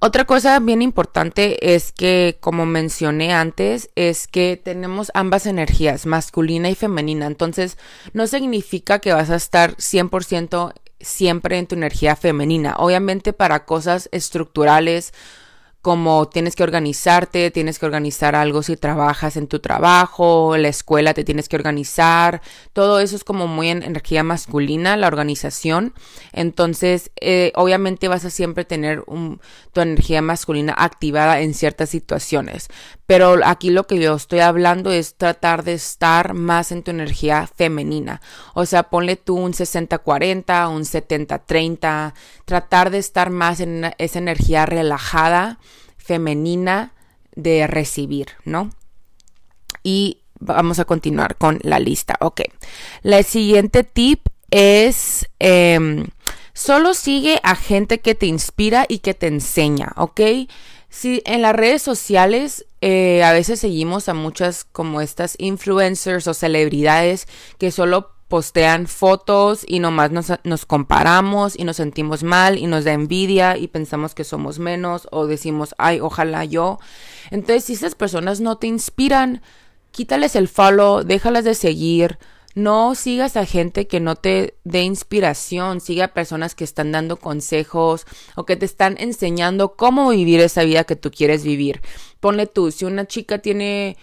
Otra 0.00 0.24
cosa 0.24 0.58
bien 0.58 0.82
importante 0.82 1.72
es 1.76 1.92
que, 1.92 2.36
como 2.40 2.66
mencioné 2.66 3.32
antes, 3.32 3.90
es 3.94 4.26
que 4.26 4.60
tenemos 4.60 5.12
ambas 5.14 5.46
energías, 5.46 6.04
masculina 6.06 6.68
y 6.68 6.74
femenina. 6.74 7.26
Entonces, 7.28 7.78
no 8.12 8.26
significa 8.26 8.98
que 8.98 9.12
vas 9.12 9.30
a 9.30 9.36
estar 9.36 9.76
100% 9.76 10.72
siempre 11.02 11.58
en 11.58 11.66
tu 11.66 11.74
energía 11.74 12.16
femenina. 12.16 12.76
Obviamente 12.78 13.32
para 13.32 13.64
cosas 13.64 14.08
estructurales 14.12 15.12
como 15.82 16.28
tienes 16.28 16.54
que 16.54 16.62
organizarte, 16.62 17.50
tienes 17.50 17.80
que 17.80 17.86
organizar 17.86 18.36
algo 18.36 18.62
si 18.62 18.76
trabajas 18.76 19.36
en 19.36 19.48
tu 19.48 19.58
trabajo, 19.58 20.56
la 20.56 20.68
escuela 20.68 21.12
te 21.12 21.24
tienes 21.24 21.48
que 21.48 21.56
organizar, 21.56 22.40
todo 22.72 23.00
eso 23.00 23.16
es 23.16 23.24
como 23.24 23.48
muy 23.48 23.68
en 23.68 23.82
energía 23.82 24.22
masculina, 24.22 24.96
la 24.96 25.08
organización. 25.08 25.92
Entonces, 26.32 27.10
eh, 27.20 27.50
obviamente 27.56 28.06
vas 28.06 28.24
a 28.24 28.30
siempre 28.30 28.64
tener 28.64 29.02
tu 29.72 29.80
energía 29.80 30.22
masculina 30.22 30.72
activada 30.78 31.40
en 31.40 31.52
ciertas 31.52 31.90
situaciones. 31.90 32.68
Pero 33.12 33.36
aquí 33.44 33.68
lo 33.68 33.86
que 33.86 33.98
yo 33.98 34.14
estoy 34.14 34.38
hablando 34.38 34.90
es 34.90 35.16
tratar 35.16 35.64
de 35.64 35.74
estar 35.74 36.32
más 36.32 36.72
en 36.72 36.82
tu 36.82 36.92
energía 36.92 37.46
femenina. 37.46 38.22
O 38.54 38.64
sea, 38.64 38.84
ponle 38.84 39.16
tú 39.16 39.36
un 39.36 39.52
60-40, 39.52 40.70
un 40.70 40.84
70-30, 40.84 42.14
tratar 42.46 42.90
de 42.90 42.96
estar 42.96 43.28
más 43.28 43.60
en 43.60 43.92
esa 43.98 44.18
energía 44.18 44.64
relajada 44.64 45.58
femenina 45.98 46.94
de 47.34 47.66
recibir, 47.66 48.28
¿no? 48.46 48.70
Y 49.82 50.22
vamos 50.40 50.78
a 50.78 50.86
continuar 50.86 51.36
con 51.36 51.58
la 51.64 51.80
lista. 51.80 52.16
Ok. 52.20 52.40
La 53.02 53.22
siguiente 53.24 53.84
tip 53.84 54.26
es 54.50 55.28
em, 55.38 56.06
solo 56.54 56.94
sigue 56.94 57.40
a 57.42 57.56
gente 57.56 58.00
que 58.00 58.14
te 58.14 58.24
inspira 58.24 58.86
y 58.88 59.00
que 59.00 59.12
te 59.12 59.26
enseña, 59.26 59.92
¿ok? 59.96 60.22
Si 60.88 61.20
en 61.26 61.42
las 61.42 61.54
redes 61.54 61.82
sociales 61.82 62.64
eh, 62.82 63.22
a 63.22 63.32
veces 63.32 63.60
seguimos 63.60 64.08
a 64.08 64.14
muchas 64.14 64.64
como 64.64 65.00
estas 65.00 65.36
influencers 65.38 66.26
o 66.26 66.34
celebridades 66.34 67.28
que 67.56 67.70
solo 67.70 68.10
postean 68.26 68.88
fotos 68.88 69.64
y 69.68 69.78
nomás 69.78 70.10
nos, 70.10 70.32
nos, 70.42 70.66
comparamos 70.66 71.56
y 71.56 71.62
nos 71.62 71.76
sentimos 71.76 72.24
mal 72.24 72.58
y 72.58 72.66
nos 72.66 72.84
da 72.84 72.92
envidia 72.92 73.56
y 73.56 73.68
pensamos 73.68 74.16
que 74.16 74.24
somos 74.24 74.58
menos 74.58 75.06
o 75.12 75.28
decimos, 75.28 75.76
ay, 75.78 76.00
ojalá 76.00 76.44
yo. 76.44 76.80
Entonces, 77.30 77.64
si 77.64 77.74
esas 77.74 77.94
personas 77.94 78.40
no 78.40 78.56
te 78.58 78.66
inspiran, 78.66 79.42
quítales 79.92 80.34
el 80.34 80.48
follow, 80.48 81.04
déjalas 81.04 81.44
de 81.44 81.54
seguir. 81.54 82.18
No 82.54 82.94
sigas 82.94 83.36
a 83.36 83.46
gente 83.46 83.86
que 83.86 83.98
no 84.00 84.16
te 84.16 84.54
dé 84.64 84.82
inspiración, 84.82 85.80
siga 85.80 86.06
a 86.06 86.14
personas 86.14 86.54
que 86.54 86.64
están 86.64 86.92
dando 86.92 87.16
consejos 87.16 88.04
o 88.36 88.44
que 88.44 88.56
te 88.56 88.66
están 88.66 88.96
enseñando 88.98 89.74
cómo 89.74 90.10
vivir 90.10 90.40
esa 90.40 90.62
vida 90.64 90.84
que 90.84 90.96
tú 90.96 91.10
quieres 91.10 91.44
vivir. 91.44 91.80
Ponle 92.20 92.46
tú, 92.46 92.70
si 92.70 92.84
una 92.84 93.06
chica 93.06 93.38
tiene 93.38 93.96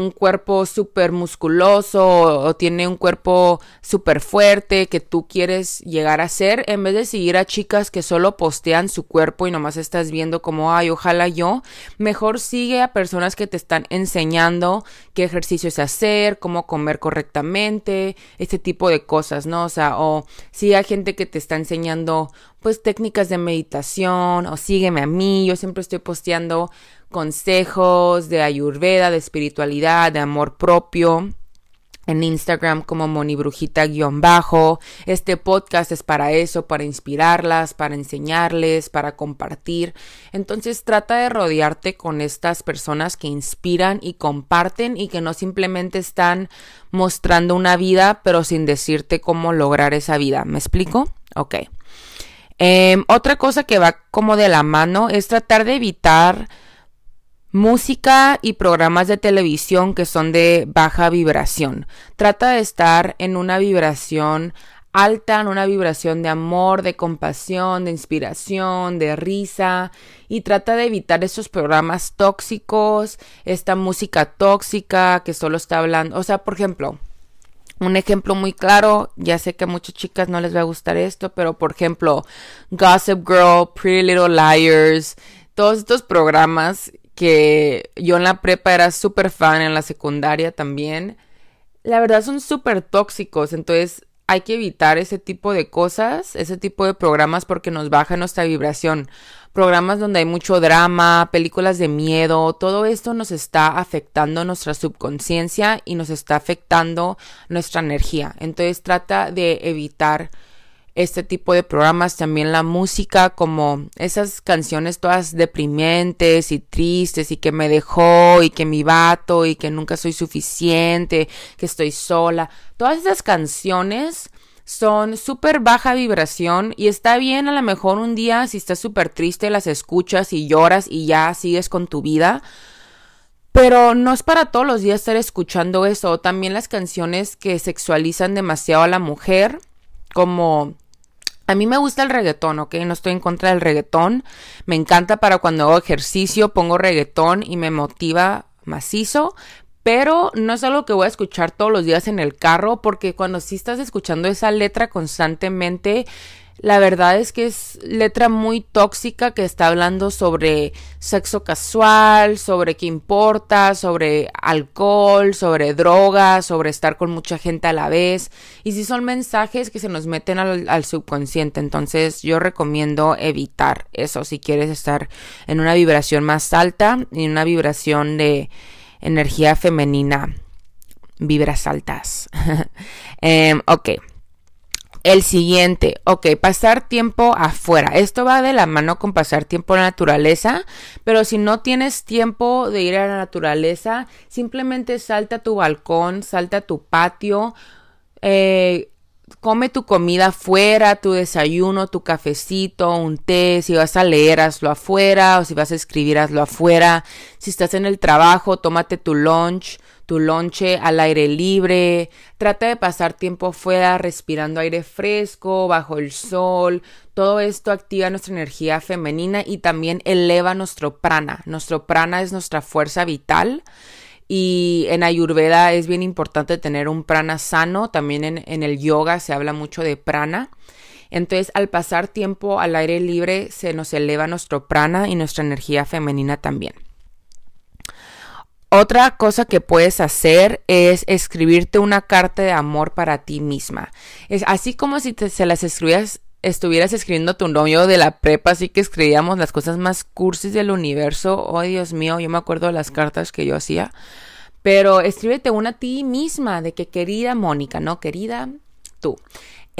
un 0.00 0.10
cuerpo 0.10 0.66
súper 0.66 1.12
musculoso 1.12 2.04
o 2.04 2.54
tiene 2.56 2.88
un 2.88 2.96
cuerpo 2.96 3.60
súper 3.82 4.20
fuerte 4.20 4.86
que 4.86 5.00
tú 5.00 5.26
quieres 5.28 5.80
llegar 5.80 6.20
a 6.20 6.28
ser, 6.28 6.64
en 6.66 6.82
vez 6.82 6.94
de 6.94 7.04
seguir 7.04 7.36
a 7.36 7.44
chicas 7.44 7.90
que 7.90 8.02
solo 8.02 8.36
postean 8.36 8.88
su 8.88 9.04
cuerpo 9.04 9.46
y 9.46 9.50
nomás 9.50 9.76
estás 9.76 10.10
viendo 10.10 10.42
como, 10.42 10.74
ay, 10.74 10.90
ojalá 10.90 11.28
yo, 11.28 11.62
mejor 11.98 12.40
sigue 12.40 12.82
a 12.82 12.92
personas 12.92 13.36
que 13.36 13.46
te 13.46 13.56
están 13.56 13.86
enseñando 13.90 14.84
qué 15.14 15.24
ejercicios 15.24 15.78
hacer, 15.78 16.38
cómo 16.38 16.66
comer 16.66 16.98
correctamente, 16.98 18.16
este 18.38 18.58
tipo 18.58 18.88
de 18.88 19.04
cosas, 19.04 19.46
¿no? 19.46 19.64
O 19.64 19.68
sea, 19.68 19.98
o 19.98 20.26
sigue 20.50 20.76
a 20.76 20.82
gente 20.82 21.14
que 21.14 21.26
te 21.26 21.38
está 21.38 21.56
enseñando 21.56 22.30
pues 22.60 22.82
técnicas 22.82 23.28
de 23.28 23.38
meditación 23.38 24.46
o 24.46 24.56
sígueme 24.56 25.00
a 25.00 25.06
mí, 25.06 25.46
yo 25.46 25.56
siempre 25.56 25.80
estoy 25.80 25.98
posteando 25.98 26.70
consejos 27.10 28.28
de 28.28 28.42
ayurveda, 28.42 29.10
de 29.10 29.18
espiritualidad, 29.18 30.12
de 30.12 30.20
amor 30.20 30.56
propio 30.56 31.30
en 32.06 32.24
Instagram 32.24 32.82
como 32.82 33.08
monibrujita-bajo. 33.08 34.80
Este 35.06 35.36
podcast 35.36 35.92
es 35.92 36.02
para 36.02 36.32
eso, 36.32 36.66
para 36.66 36.84
inspirarlas, 36.84 37.74
para 37.74 37.94
enseñarles, 37.94 38.88
para 38.88 39.16
compartir. 39.16 39.94
Entonces 40.32 40.84
trata 40.84 41.16
de 41.16 41.28
rodearte 41.28 41.96
con 41.96 42.20
estas 42.20 42.62
personas 42.62 43.16
que 43.16 43.28
inspiran 43.28 43.98
y 44.02 44.14
comparten 44.14 44.96
y 44.96 45.08
que 45.08 45.20
no 45.20 45.34
simplemente 45.34 45.98
están 45.98 46.48
mostrando 46.90 47.54
una 47.54 47.76
vida, 47.76 48.20
pero 48.24 48.44
sin 48.44 48.66
decirte 48.66 49.20
cómo 49.20 49.52
lograr 49.52 49.94
esa 49.94 50.18
vida. 50.18 50.44
¿Me 50.44 50.58
explico? 50.58 51.12
Ok. 51.36 51.56
Em, 52.58 53.04
otra 53.08 53.36
cosa 53.36 53.64
que 53.64 53.78
va 53.78 53.96
como 54.10 54.36
de 54.36 54.48
la 54.48 54.62
mano 54.62 55.08
es 55.08 55.28
tratar 55.28 55.64
de 55.64 55.76
evitar 55.76 56.48
música 57.52 58.38
y 58.42 58.54
programas 58.54 59.08
de 59.08 59.16
televisión 59.16 59.94
que 59.94 60.06
son 60.06 60.32
de 60.32 60.66
baja 60.68 61.10
vibración. 61.10 61.86
Trata 62.16 62.50
de 62.50 62.60
estar 62.60 63.16
en 63.18 63.36
una 63.36 63.58
vibración 63.58 64.54
alta, 64.92 65.40
en 65.40 65.48
una 65.48 65.66
vibración 65.66 66.22
de 66.22 66.28
amor, 66.28 66.82
de 66.82 66.96
compasión, 66.96 67.84
de 67.84 67.92
inspiración, 67.92 68.98
de 68.98 69.16
risa 69.16 69.92
y 70.28 70.40
trata 70.40 70.76
de 70.76 70.86
evitar 70.86 71.22
esos 71.22 71.48
programas 71.48 72.12
tóxicos, 72.16 73.18
esta 73.44 73.76
música 73.76 74.24
tóxica 74.26 75.22
que 75.24 75.34
solo 75.34 75.56
está 75.56 75.78
hablando, 75.78 76.18
o 76.18 76.22
sea, 76.22 76.38
por 76.38 76.54
ejemplo, 76.54 76.98
un 77.78 77.96
ejemplo 77.96 78.34
muy 78.34 78.52
claro, 78.52 79.10
ya 79.16 79.38
sé 79.38 79.56
que 79.56 79.64
a 79.64 79.66
muchas 79.66 79.94
chicas 79.94 80.28
no 80.28 80.40
les 80.40 80.54
va 80.54 80.60
a 80.60 80.64
gustar 80.64 80.96
esto, 80.96 81.32
pero 81.32 81.56
por 81.56 81.72
ejemplo, 81.72 82.26
Gossip 82.70 83.26
Girl, 83.26 83.70
Pretty 83.74 84.02
Little 84.02 84.28
Liars, 84.28 85.16
todos 85.54 85.78
estos 85.78 86.02
programas 86.02 86.92
que 87.20 87.90
yo 87.96 88.16
en 88.16 88.24
la 88.24 88.40
prepa 88.40 88.72
era 88.72 88.90
súper 88.90 89.28
fan, 89.28 89.60
en 89.60 89.74
la 89.74 89.82
secundaria 89.82 90.52
también, 90.52 91.18
la 91.82 92.00
verdad 92.00 92.22
son 92.22 92.40
súper 92.40 92.80
tóxicos, 92.80 93.52
entonces 93.52 94.06
hay 94.26 94.40
que 94.40 94.54
evitar 94.54 94.96
ese 94.96 95.18
tipo 95.18 95.52
de 95.52 95.68
cosas, 95.68 96.34
ese 96.34 96.56
tipo 96.56 96.86
de 96.86 96.94
programas 96.94 97.44
porque 97.44 97.70
nos 97.70 97.90
baja 97.90 98.16
nuestra 98.16 98.44
vibración 98.44 99.10
programas 99.52 99.98
donde 99.98 100.20
hay 100.20 100.24
mucho 100.24 100.60
drama, 100.60 101.28
películas 101.30 101.76
de 101.76 101.88
miedo, 101.88 102.54
todo 102.54 102.86
esto 102.86 103.12
nos 103.12 103.32
está 103.32 103.66
afectando 103.66 104.46
nuestra 104.46 104.72
subconsciencia 104.72 105.82
y 105.84 105.96
nos 105.96 106.08
está 106.08 106.36
afectando 106.36 107.18
nuestra 107.50 107.82
energía. 107.82 108.34
Entonces 108.38 108.82
trata 108.82 109.30
de 109.30 109.58
evitar 109.64 110.30
este 110.94 111.22
tipo 111.22 111.54
de 111.54 111.62
programas, 111.62 112.16
también 112.16 112.52
la 112.52 112.62
música, 112.62 113.30
como 113.30 113.88
esas 113.96 114.40
canciones 114.40 114.98
todas 114.98 115.34
deprimentes 115.34 116.52
y 116.52 116.58
tristes 116.58 117.30
y 117.30 117.36
que 117.36 117.52
me 117.52 117.68
dejó 117.68 118.42
y 118.42 118.50
que 118.50 118.64
mi 118.64 118.82
vato 118.82 119.46
y 119.46 119.56
que 119.56 119.70
nunca 119.70 119.96
soy 119.96 120.12
suficiente, 120.12 121.28
que 121.56 121.66
estoy 121.66 121.92
sola. 121.92 122.50
Todas 122.76 122.98
esas 122.98 123.22
canciones 123.22 124.30
son 124.64 125.16
súper 125.16 125.60
baja 125.60 125.94
vibración 125.94 126.74
y 126.76 126.88
está 126.88 127.16
bien 127.18 127.48
a 127.48 127.52
lo 127.52 127.62
mejor 127.62 127.98
un 127.98 128.14
día 128.14 128.46
si 128.46 128.56
estás 128.56 128.78
súper 128.78 129.08
triste 129.08 129.50
las 129.50 129.66
escuchas 129.66 130.32
y 130.32 130.46
lloras 130.46 130.86
y 130.88 131.06
ya 131.06 131.34
sigues 131.34 131.68
con 131.68 131.86
tu 131.86 132.02
vida. 132.02 132.42
Pero 133.52 133.96
no 133.96 134.12
es 134.12 134.22
para 134.22 134.46
todos 134.46 134.66
los 134.66 134.80
días 134.80 135.00
estar 135.00 135.16
escuchando 135.16 135.86
eso. 135.86 136.20
También 136.20 136.54
las 136.54 136.68
canciones 136.68 137.36
que 137.36 137.58
sexualizan 137.58 138.34
demasiado 138.34 138.84
a 138.84 138.88
la 138.88 139.00
mujer, 139.00 139.58
como 140.12 140.74
a 141.50 141.56
mí 141.56 141.66
me 141.66 141.78
gusta 141.78 142.04
el 142.04 142.10
reggaetón, 142.10 142.60
¿ok? 142.60 142.76
No 142.86 142.92
estoy 142.92 143.10
en 143.10 143.18
contra 143.18 143.50
del 143.50 143.60
reggaetón. 143.60 144.22
Me 144.66 144.76
encanta 144.76 145.16
para 145.16 145.38
cuando 145.38 145.64
hago 145.64 145.78
ejercicio, 145.78 146.50
pongo 146.50 146.78
reggaetón 146.78 147.42
y 147.42 147.56
me 147.56 147.72
motiva 147.72 148.46
macizo. 148.64 149.34
Pero 149.82 150.30
no 150.34 150.52
es 150.52 150.62
algo 150.62 150.84
que 150.84 150.92
voy 150.92 151.06
a 151.06 151.08
escuchar 151.08 151.50
todos 151.50 151.72
los 151.72 151.84
días 151.84 152.06
en 152.06 152.20
el 152.20 152.36
carro, 152.36 152.82
porque 152.82 153.16
cuando 153.16 153.40
sí 153.40 153.56
estás 153.56 153.80
escuchando 153.80 154.28
esa 154.28 154.52
letra 154.52 154.90
constantemente, 154.90 156.06
la 156.62 156.78
verdad 156.78 157.18
es 157.18 157.32
que 157.32 157.46
es 157.46 157.78
letra 157.82 158.28
muy 158.28 158.60
tóxica 158.60 159.30
que 159.30 159.44
está 159.46 159.68
hablando 159.68 160.10
sobre 160.10 160.74
sexo 160.98 161.42
casual, 161.42 162.36
sobre 162.36 162.76
qué 162.76 162.84
importa, 162.84 163.74
sobre 163.74 164.28
alcohol, 164.34 165.34
sobre 165.34 165.72
drogas, 165.72 166.44
sobre 166.44 166.68
estar 166.68 166.98
con 166.98 167.10
mucha 167.12 167.38
gente 167.38 167.66
a 167.66 167.72
la 167.72 167.88
vez. 167.88 168.30
Y 168.62 168.72
si 168.72 168.84
son 168.84 169.04
mensajes 169.04 169.70
que 169.70 169.78
se 169.78 169.88
nos 169.88 170.06
meten 170.06 170.38
al, 170.38 170.84
subconsciente, 170.84 171.60
entonces 171.60 172.20
yo 172.20 172.38
recomiendo 172.38 173.16
evitar 173.18 173.86
eso 173.94 174.24
si 174.24 174.38
quieres 174.38 174.68
estar 174.68 175.08
en 175.46 175.60
una 175.60 175.72
vibración 175.72 176.24
más 176.24 176.52
alta 176.52 177.06
y 177.10 177.26
una 177.26 177.44
vibración 177.44 178.18
de 178.18 178.50
energía 179.00 179.56
femenina. 179.56 180.36
Vibras 181.18 181.66
altas. 181.66 182.28
Em, 183.22 183.60
ok. 183.66 184.09
El 185.02 185.22
siguiente, 185.22 186.00
ok, 186.04 186.36
pasar 186.38 186.86
tiempo 186.86 187.34
afuera. 187.36 187.92
Esto 187.94 188.26
va 188.26 188.42
de 188.42 188.52
la 188.52 188.66
mano 188.66 188.98
con 188.98 189.14
pasar 189.14 189.46
tiempo 189.46 189.74
en 189.74 189.80
la 189.80 189.86
naturaleza, 189.86 190.66
pero 191.04 191.24
si 191.24 191.38
no 191.38 191.60
tienes 191.60 192.04
tiempo 192.04 192.70
de 192.70 192.82
ir 192.82 192.96
a 192.96 193.06
la 193.06 193.16
naturaleza, 193.16 194.08
simplemente 194.28 194.98
salta 194.98 195.36
a 195.36 195.42
tu 195.42 195.54
balcón, 195.54 196.22
salta 196.22 196.58
a 196.58 196.60
tu 196.60 196.82
patio, 196.82 197.54
eh, 198.20 198.90
come 199.40 199.70
tu 199.70 199.86
comida 199.86 200.26
afuera, 200.26 200.96
tu 200.96 201.12
desayuno, 201.12 201.86
tu 201.86 202.02
cafecito, 202.02 202.94
un 202.94 203.16
té, 203.16 203.62
si 203.62 203.74
vas 203.74 203.96
a 203.96 204.04
leer, 204.04 204.40
hazlo 204.40 204.70
afuera, 204.70 205.38
o 205.38 205.46
si 205.46 205.54
vas 205.54 205.72
a 205.72 205.76
escribir, 205.76 206.18
hazlo 206.18 206.42
afuera. 206.42 207.04
Si 207.38 207.48
estás 207.48 207.72
en 207.72 207.86
el 207.86 207.98
trabajo, 207.98 208.58
tómate 208.58 208.98
tu 208.98 209.14
lunch 209.14 209.78
tu 210.10 210.18
lonche 210.18 210.76
al 210.76 210.98
aire 210.98 211.28
libre, 211.28 212.10
trata 212.36 212.66
de 212.66 212.74
pasar 212.74 213.12
tiempo 213.12 213.52
fuera 213.52 213.96
respirando 213.96 214.58
aire 214.58 214.82
fresco, 214.82 215.68
bajo 215.68 215.98
el 215.98 216.10
sol, 216.10 216.82
todo 217.14 217.38
esto 217.38 217.70
activa 217.70 218.10
nuestra 218.10 218.34
energía 218.34 218.80
femenina 218.80 219.44
y 219.46 219.58
también 219.58 220.02
eleva 220.04 220.54
nuestro 220.54 220.96
prana. 220.96 221.42
Nuestro 221.46 221.86
prana 221.86 222.22
es 222.22 222.32
nuestra 222.32 222.60
fuerza 222.60 223.04
vital 223.04 223.62
y 224.26 224.86
en 224.88 225.04
Ayurveda 225.04 225.74
es 225.74 225.86
bien 225.86 226.02
importante 226.02 226.58
tener 226.58 226.88
un 226.88 227.04
prana 227.04 227.38
sano, 227.38 227.90
también 227.90 228.24
en, 228.24 228.42
en 228.48 228.64
el 228.64 228.80
yoga 228.80 229.20
se 229.20 229.32
habla 229.32 229.52
mucho 229.52 229.84
de 229.84 229.96
prana. 229.96 230.50
Entonces, 231.10 231.52
al 231.54 231.68
pasar 231.68 232.08
tiempo 232.08 232.58
al 232.58 232.74
aire 232.74 232.98
libre, 232.98 233.52
se 233.52 233.74
nos 233.74 233.94
eleva 233.94 234.26
nuestro 234.26 234.66
prana 234.66 235.06
y 235.06 235.14
nuestra 235.14 235.44
energía 235.44 235.84
femenina 235.84 236.36
también. 236.36 236.89
Otra 238.72 239.16
cosa 239.16 239.46
que 239.46 239.60
puedes 239.60 240.00
hacer 240.00 240.62
es 240.68 241.02
escribirte 241.08 241.80
una 241.80 242.02
carta 242.02 242.42
de 242.42 242.52
amor 242.52 242.92
para 242.94 243.24
ti 243.24 243.40
misma. 243.40 243.90
Es 244.28 244.44
así 244.46 244.74
como 244.74 245.00
si 245.00 245.12
te, 245.12 245.28
se 245.28 245.44
las 245.44 245.64
escribías, 245.64 246.20
estuvieras 246.42 246.92
escribiendo 246.92 247.34
tu 247.34 247.48
novio 247.48 247.88
de 247.88 247.98
la 247.98 248.20
prepa, 248.20 248.52
así 248.52 248.68
que 248.68 248.80
escribíamos 248.80 249.38
las 249.38 249.50
cosas 249.50 249.76
más 249.76 250.04
cursis 250.04 250.52
del 250.52 250.70
universo. 250.70 251.44
Oh, 251.48 251.62
Dios 251.62 251.92
mío, 251.92 252.20
yo 252.20 252.30
me 252.30 252.38
acuerdo 252.38 252.68
de 252.68 252.72
las 252.72 252.92
cartas 252.92 253.32
que 253.32 253.44
yo 253.44 253.56
hacía. 253.56 253.92
Pero 254.62 255.00
escríbete 255.00 255.50
una 255.50 255.70
a 255.70 255.78
ti 255.78 256.04
misma 256.04 256.62
de 256.62 256.72
que 256.72 256.86
querida 256.86 257.34
Mónica, 257.34 257.80
¿no? 257.80 257.98
Querida 257.98 258.50
tú. 259.00 259.16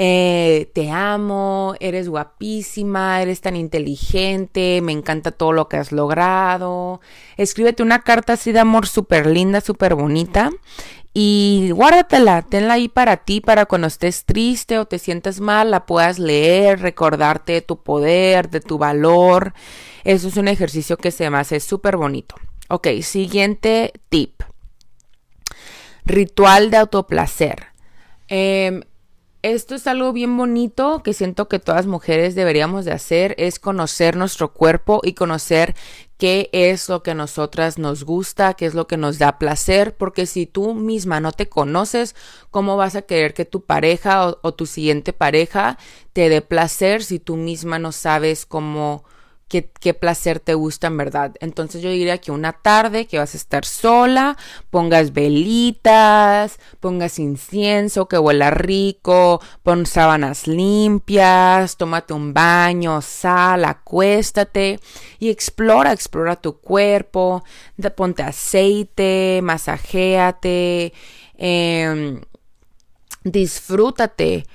Eh, 0.03 0.71
te 0.73 0.89
amo, 0.89 1.75
eres 1.79 2.09
guapísima, 2.09 3.21
eres 3.21 3.39
tan 3.39 3.55
inteligente, 3.55 4.81
me 4.81 4.93
encanta 4.93 5.29
todo 5.29 5.51
lo 5.51 5.69
que 5.69 5.77
has 5.77 5.91
logrado. 5.91 7.01
Escríbete 7.37 7.83
una 7.83 8.01
carta 8.01 8.33
así 8.33 8.51
de 8.51 8.61
amor 8.61 8.87
súper 8.87 9.27
linda, 9.27 9.61
súper 9.61 9.93
bonita. 9.93 10.49
Y 11.13 11.69
guárdatela, 11.75 12.41
tenla 12.41 12.73
ahí 12.73 12.87
para 12.87 13.17
ti, 13.17 13.41
para 13.41 13.67
cuando 13.67 13.85
estés 13.85 14.25
triste 14.25 14.79
o 14.79 14.85
te 14.85 14.97
sientas 14.97 15.39
mal, 15.39 15.69
la 15.69 15.85
puedas 15.85 16.17
leer, 16.17 16.79
recordarte 16.79 17.51
de 17.53 17.61
tu 17.61 17.83
poder, 17.83 18.49
de 18.49 18.59
tu 18.59 18.79
valor. 18.79 19.53
Eso 20.03 20.29
es 20.29 20.35
un 20.35 20.47
ejercicio 20.47 20.97
que 20.97 21.11
se 21.11 21.29
me 21.29 21.37
hace 21.37 21.59
súper 21.59 21.97
bonito. 21.97 22.33
Ok, 22.69 22.87
siguiente 23.03 23.93
tip. 24.09 24.41
Ritual 26.05 26.71
de 26.71 26.77
autoplacer. 26.77 27.67
Eh, 28.29 28.81
esto 29.43 29.75
es 29.75 29.87
algo 29.87 30.13
bien 30.13 30.35
bonito 30.37 31.01
que 31.03 31.13
siento 31.13 31.47
que 31.47 31.59
todas 31.59 31.87
mujeres 31.87 32.35
deberíamos 32.35 32.85
de 32.85 32.91
hacer, 32.91 33.35
es 33.37 33.59
conocer 33.59 34.15
nuestro 34.15 34.53
cuerpo 34.53 35.01
y 35.03 35.13
conocer 35.13 35.75
qué 36.17 36.49
es 36.51 36.87
lo 36.89 37.01
que 37.01 37.11
a 37.11 37.15
nosotras 37.15 37.79
nos 37.79 38.03
gusta, 38.03 38.53
qué 38.53 38.67
es 38.67 38.75
lo 38.75 38.85
que 38.85 38.97
nos 38.97 39.17
da 39.17 39.39
placer, 39.39 39.95
porque 39.95 40.27
si 40.27 40.45
tú 40.45 40.75
misma 40.75 41.19
no 41.19 41.31
te 41.31 41.49
conoces, 41.49 42.15
¿cómo 42.51 42.77
vas 42.77 42.95
a 42.95 43.01
querer 43.01 43.33
que 43.33 43.45
tu 43.45 43.65
pareja 43.65 44.27
o, 44.27 44.39
o 44.43 44.53
tu 44.53 44.67
siguiente 44.67 45.13
pareja 45.13 45.77
te 46.13 46.29
dé 46.29 46.41
placer 46.41 47.03
si 47.03 47.17
tú 47.19 47.37
misma 47.37 47.79
no 47.79 47.91
sabes 47.91 48.45
cómo 48.45 49.03
qué, 49.51 49.93
placer 49.93 50.39
te 50.39 50.53
gusta 50.53 50.87
en 50.87 50.97
verdad. 50.97 51.35
Entonces 51.41 51.81
yo 51.81 51.89
diría 51.89 52.19
que 52.19 52.31
una 52.31 52.53
tarde 52.53 53.05
que 53.05 53.17
vas 53.17 53.33
a 53.33 53.37
estar 53.37 53.65
sola, 53.65 54.37
pongas 54.69 55.11
velitas, 55.11 56.57
pongas 56.79 57.19
incienso 57.19 58.07
que 58.07 58.17
huela 58.17 58.51
rico, 58.51 59.41
pon 59.63 59.85
sábanas 59.85 60.47
limpias, 60.47 61.75
tómate 61.75 62.13
un 62.13 62.33
baño, 62.33 63.01
sal, 63.01 63.65
acuéstate 63.65 64.79
y 65.19 65.29
explora, 65.29 65.91
explora 65.91 66.37
tu 66.37 66.59
cuerpo, 66.59 67.43
ponte 67.95 68.23
aceite, 68.23 69.41
masajéate, 69.43 70.93
eh, 71.37 72.21
disfrútate 73.23 74.45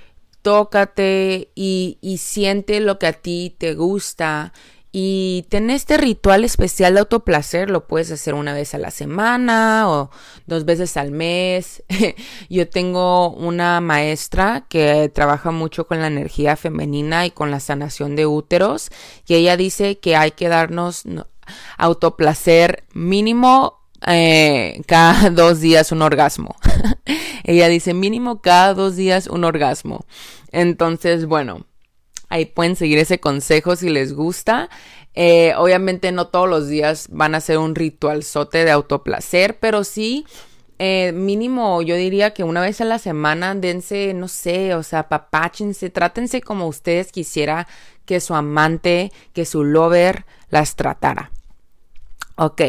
tócate 0.47 1.51
y, 1.57 1.99
y, 2.01 2.19
siente 2.19 2.79
lo 2.79 3.01
que 3.01 3.09
a 3.09 3.15
ti 3.15 3.57
te 3.59 3.75
gusta 3.75 4.53
y 4.99 5.45
tener 5.51 5.77
este 5.77 5.99
ritual 5.99 6.43
especial 6.43 6.95
de 6.95 7.01
autoplacer 7.01 7.69
lo 7.69 7.87
puedes 7.87 8.11
hacer 8.11 8.33
una 8.33 8.55
vez 8.55 8.75
a 8.75 8.79
la 8.79 8.91
semana 8.91 9.91
o 9.91 10.11
dos 10.47 10.65
veces 10.65 10.97
al 10.97 11.11
mes. 11.11 11.85
Yo 12.49 12.67
tengo 12.67 13.29
una 13.29 13.83
maestra 13.83 14.65
que 14.71 15.11
trabaja 15.11 15.51
mucho 15.51 15.87
con 15.87 16.01
la 16.01 16.07
energía 16.07 16.57
femenina 16.57 17.27
y 17.27 17.31
con 17.31 17.51
la 17.51 17.61
sanación 17.61 18.17
de 18.17 18.25
úteros 18.25 18.89
y 19.27 19.35
ella 19.35 19.59
dice 19.59 19.99
que 19.99 20.17
hay 20.17 20.31
que 20.31 20.49
darnos 20.49 21.03
autoplacer 21.77 22.85
mínimo 22.95 23.83
eh, 24.07 24.81
cada 24.87 25.29
dos 25.31 25.61
días 25.61 25.93
un 25.93 26.01
orgasmo. 26.01 26.57
ella 27.45 27.69
dice 27.69 27.93
mínimo 27.93 28.41
cada 28.41 28.73
dos 28.73 28.97
días 28.97 29.27
un 29.27 29.45
orgasmo. 29.45 30.07
Entonces, 30.53 31.27
bueno 31.27 31.67
Ahí 32.29 32.47
pueden 32.47 32.77
seguir 32.77 32.99
ese 32.99 33.21
consejo 33.21 33.77
si 33.77 33.89
les 33.89 34.13
gusta. 34.13 34.69
Eh, 35.15 35.55
obviamente 35.57 36.13
no 36.13 36.27
todos 36.27 36.49
los 36.49 36.69
días 36.69 37.09
van 37.11 37.35
a 37.35 37.41
ser 37.41 37.59
un 37.59 37.75
ritual 37.75 38.23
sote 38.23 38.65
de 38.65 38.71
autoplacer, 38.71 39.59
pero 39.59 39.83
sí, 39.83 40.27
eh, 40.79 41.13
mínimo 41.13 41.81
yo 41.81 41.97
diría 41.97 42.35
que 42.35 42.45
una 42.45 42.61
vez 42.61 42.83
a 42.83 42.85
la 42.85 42.99
semana 42.99 43.55
dense, 43.55 44.13
no 44.13 44.29
sé, 44.29 44.75
o 44.75 44.83
sea, 44.83 45.09
papáchense, 45.09 45.89
trátense 45.89 46.43
como 46.43 46.67
ustedes 46.67 47.13
quisiera 47.13 47.67
que 48.05 48.21
su 48.21 48.35
amante, 48.35 49.11
que 49.33 49.47
su 49.47 49.65
lover 49.65 50.27
las 50.51 50.77
tratara. 50.77 51.31
Ok. 52.37 52.63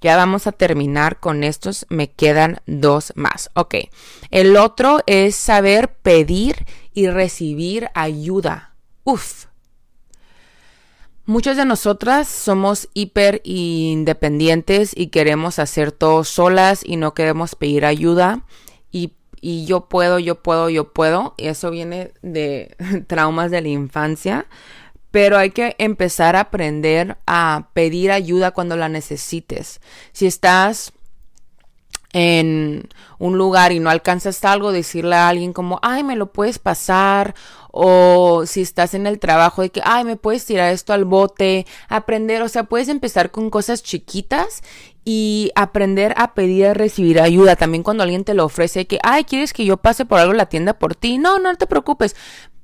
Ya 0.00 0.16
vamos 0.16 0.46
a 0.46 0.52
terminar 0.52 1.20
con 1.20 1.44
estos. 1.44 1.84
Me 1.90 2.10
quedan 2.10 2.60
dos 2.66 3.12
más. 3.16 3.50
Ok. 3.52 3.74
El 4.30 4.56
otro 4.56 5.00
es 5.06 5.36
saber 5.36 5.92
pedir 5.92 6.64
y 6.94 7.08
recibir 7.08 7.90
ayuda 7.94 8.69
Uf. 9.10 9.46
Muchas 11.26 11.56
de 11.56 11.64
nosotras 11.64 12.28
somos 12.28 12.88
hiper 12.94 13.40
independientes 13.42 14.92
y 14.94 15.08
queremos 15.08 15.58
hacer 15.58 15.90
todo 15.90 16.22
solas 16.22 16.82
y 16.84 16.96
no 16.96 17.12
queremos 17.12 17.56
pedir 17.56 17.84
ayuda. 17.84 18.44
Y, 18.92 19.14
y 19.40 19.64
yo 19.66 19.88
puedo, 19.88 20.20
yo 20.20 20.42
puedo, 20.42 20.70
yo 20.70 20.92
puedo. 20.92 21.34
Y 21.38 21.48
eso 21.48 21.72
viene 21.72 22.12
de 22.22 22.76
traumas 23.08 23.50
de 23.50 23.62
la 23.62 23.68
infancia. 23.68 24.46
Pero 25.10 25.38
hay 25.38 25.50
que 25.50 25.74
empezar 25.78 26.36
a 26.36 26.42
aprender 26.42 27.16
a 27.26 27.70
pedir 27.72 28.12
ayuda 28.12 28.52
cuando 28.52 28.76
la 28.76 28.88
necesites. 28.88 29.80
Si 30.12 30.26
estás 30.26 30.92
en 32.12 32.88
un 33.18 33.38
lugar 33.38 33.72
y 33.72 33.80
no 33.80 33.90
alcanzas 33.90 34.44
algo, 34.44 34.72
decirle 34.72 35.16
a 35.16 35.28
alguien 35.28 35.52
como, 35.52 35.78
ay, 35.82 36.02
me 36.02 36.16
lo 36.16 36.32
puedes 36.32 36.58
pasar, 36.58 37.34
o 37.70 38.44
si 38.46 38.62
estás 38.62 38.94
en 38.94 39.06
el 39.06 39.18
trabajo 39.18 39.62
de 39.62 39.70
que, 39.70 39.80
ay, 39.84 40.04
me 40.04 40.16
puedes 40.16 40.44
tirar 40.44 40.72
esto 40.72 40.92
al 40.92 41.04
bote, 41.04 41.66
aprender, 41.88 42.42
o 42.42 42.48
sea, 42.48 42.64
puedes 42.64 42.88
empezar 42.88 43.30
con 43.30 43.50
cosas 43.50 43.82
chiquitas 43.82 44.62
y 45.04 45.50
aprender 45.54 46.14
a 46.16 46.34
pedir 46.34 46.66
y 46.66 46.72
recibir 46.72 47.20
ayuda. 47.20 47.56
También 47.56 47.82
cuando 47.82 48.02
alguien 48.02 48.24
te 48.24 48.34
lo 48.34 48.44
ofrece 48.44 48.86
que, 48.86 48.98
ay, 49.02 49.24
¿quieres 49.24 49.52
que 49.52 49.64
yo 49.64 49.76
pase 49.76 50.04
por 50.04 50.18
algo 50.18 50.32
la 50.32 50.46
tienda 50.46 50.78
por 50.78 50.94
ti? 50.94 51.18
No, 51.18 51.38
no 51.38 51.54
te 51.54 51.66
preocupes 51.66 52.16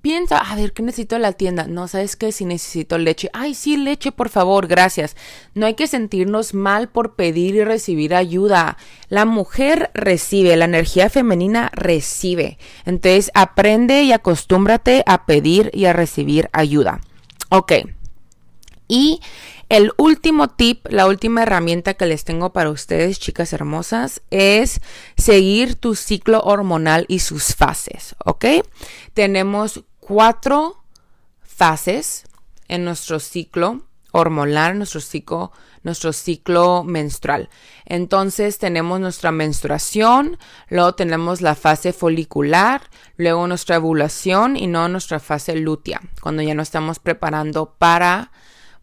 piensa, 0.07 0.38
a 0.38 0.55
ver, 0.55 0.73
¿qué 0.73 0.85
necesito 0.85 1.16
en 1.16 1.23
la 1.23 1.33
tienda? 1.33 1.66
No, 1.66 1.88
¿sabes 1.88 2.14
qué? 2.14 2.31
Si 2.31 2.45
necesito 2.45 2.97
leche. 2.97 3.29
Ay, 3.33 3.55
sí, 3.55 3.77
leche, 3.77 4.12
por 4.12 4.29
favor, 4.29 4.69
gracias. 4.69 5.16
No 5.53 5.66
hay 5.66 5.75
que 5.75 5.88
sentirnos 5.88 6.55
mal 6.55 6.88
por 6.88 7.16
pedir 7.16 7.57
y 7.57 7.64
recibir 7.64 8.14
ayuda. 8.14 8.77
La 9.09 9.25
mujer 9.25 9.90
recibe, 9.95 10.57
la 10.57 10.66
energía 10.66 11.11
femenina 11.11 11.73
recibe. 11.75 12.57
Entonces, 12.85 13.33
aprende 13.35 14.05
y 14.05 14.12
acostúmbrate 14.12 15.03
a 15.07 15.27
pedir 15.27 15.73
y 15.75 15.87
a 15.87 15.92
recibir 15.92 16.51
ayuda. 16.53 17.01
Ok. 17.49 17.73
Y 18.87 19.21
el 19.69 19.90
último 19.97 20.51
tip, 20.51 20.87
la 20.88 21.09
última 21.09 21.42
herramienta 21.42 21.95
que 21.95 22.07
les 22.07 22.23
tengo 22.23 22.53
para 22.53 22.71
ustedes, 22.71 23.19
chicas 23.19 23.53
hermosas, 23.53 24.23
es 24.31 24.81
seguir 25.16 25.75
tu 25.75 25.97
ciclo 25.97 26.42
hormonal 26.42 27.07
y 27.09 27.19
sus 27.19 27.57
fases, 27.57 28.14
¿ok? 28.25 28.45
Tenemos 29.14 29.83
cuatro 30.07 30.85
fases 31.42 32.27
en 32.69 32.85
nuestro 32.85 33.19
ciclo 33.19 33.83
hormonal, 34.12 34.79
nuestro 34.79 35.01
ciclo, 35.01 35.51
nuestro 35.83 36.12
ciclo 36.12 36.85
menstrual. 36.85 37.51
Entonces 37.85 38.59
tenemos 38.59 39.01
nuestra 39.01 39.33
menstruación, 39.33 40.38
luego 40.69 40.95
tenemos 40.95 41.40
la 41.40 41.57
fase 41.57 41.92
folicular, 41.92 42.83
luego 43.16 43.49
nuestra 43.49 43.79
ovulación 43.79 44.57
y 44.57 44.69
no 44.69 44.88
nuestra 44.88 45.19
fase 45.19 45.57
lútea, 45.57 46.01
cuando 46.23 46.42
ya 46.42 46.55
nos 46.55 46.69
estamos 46.69 47.01
preparando 47.01 47.75
para 47.77 48.31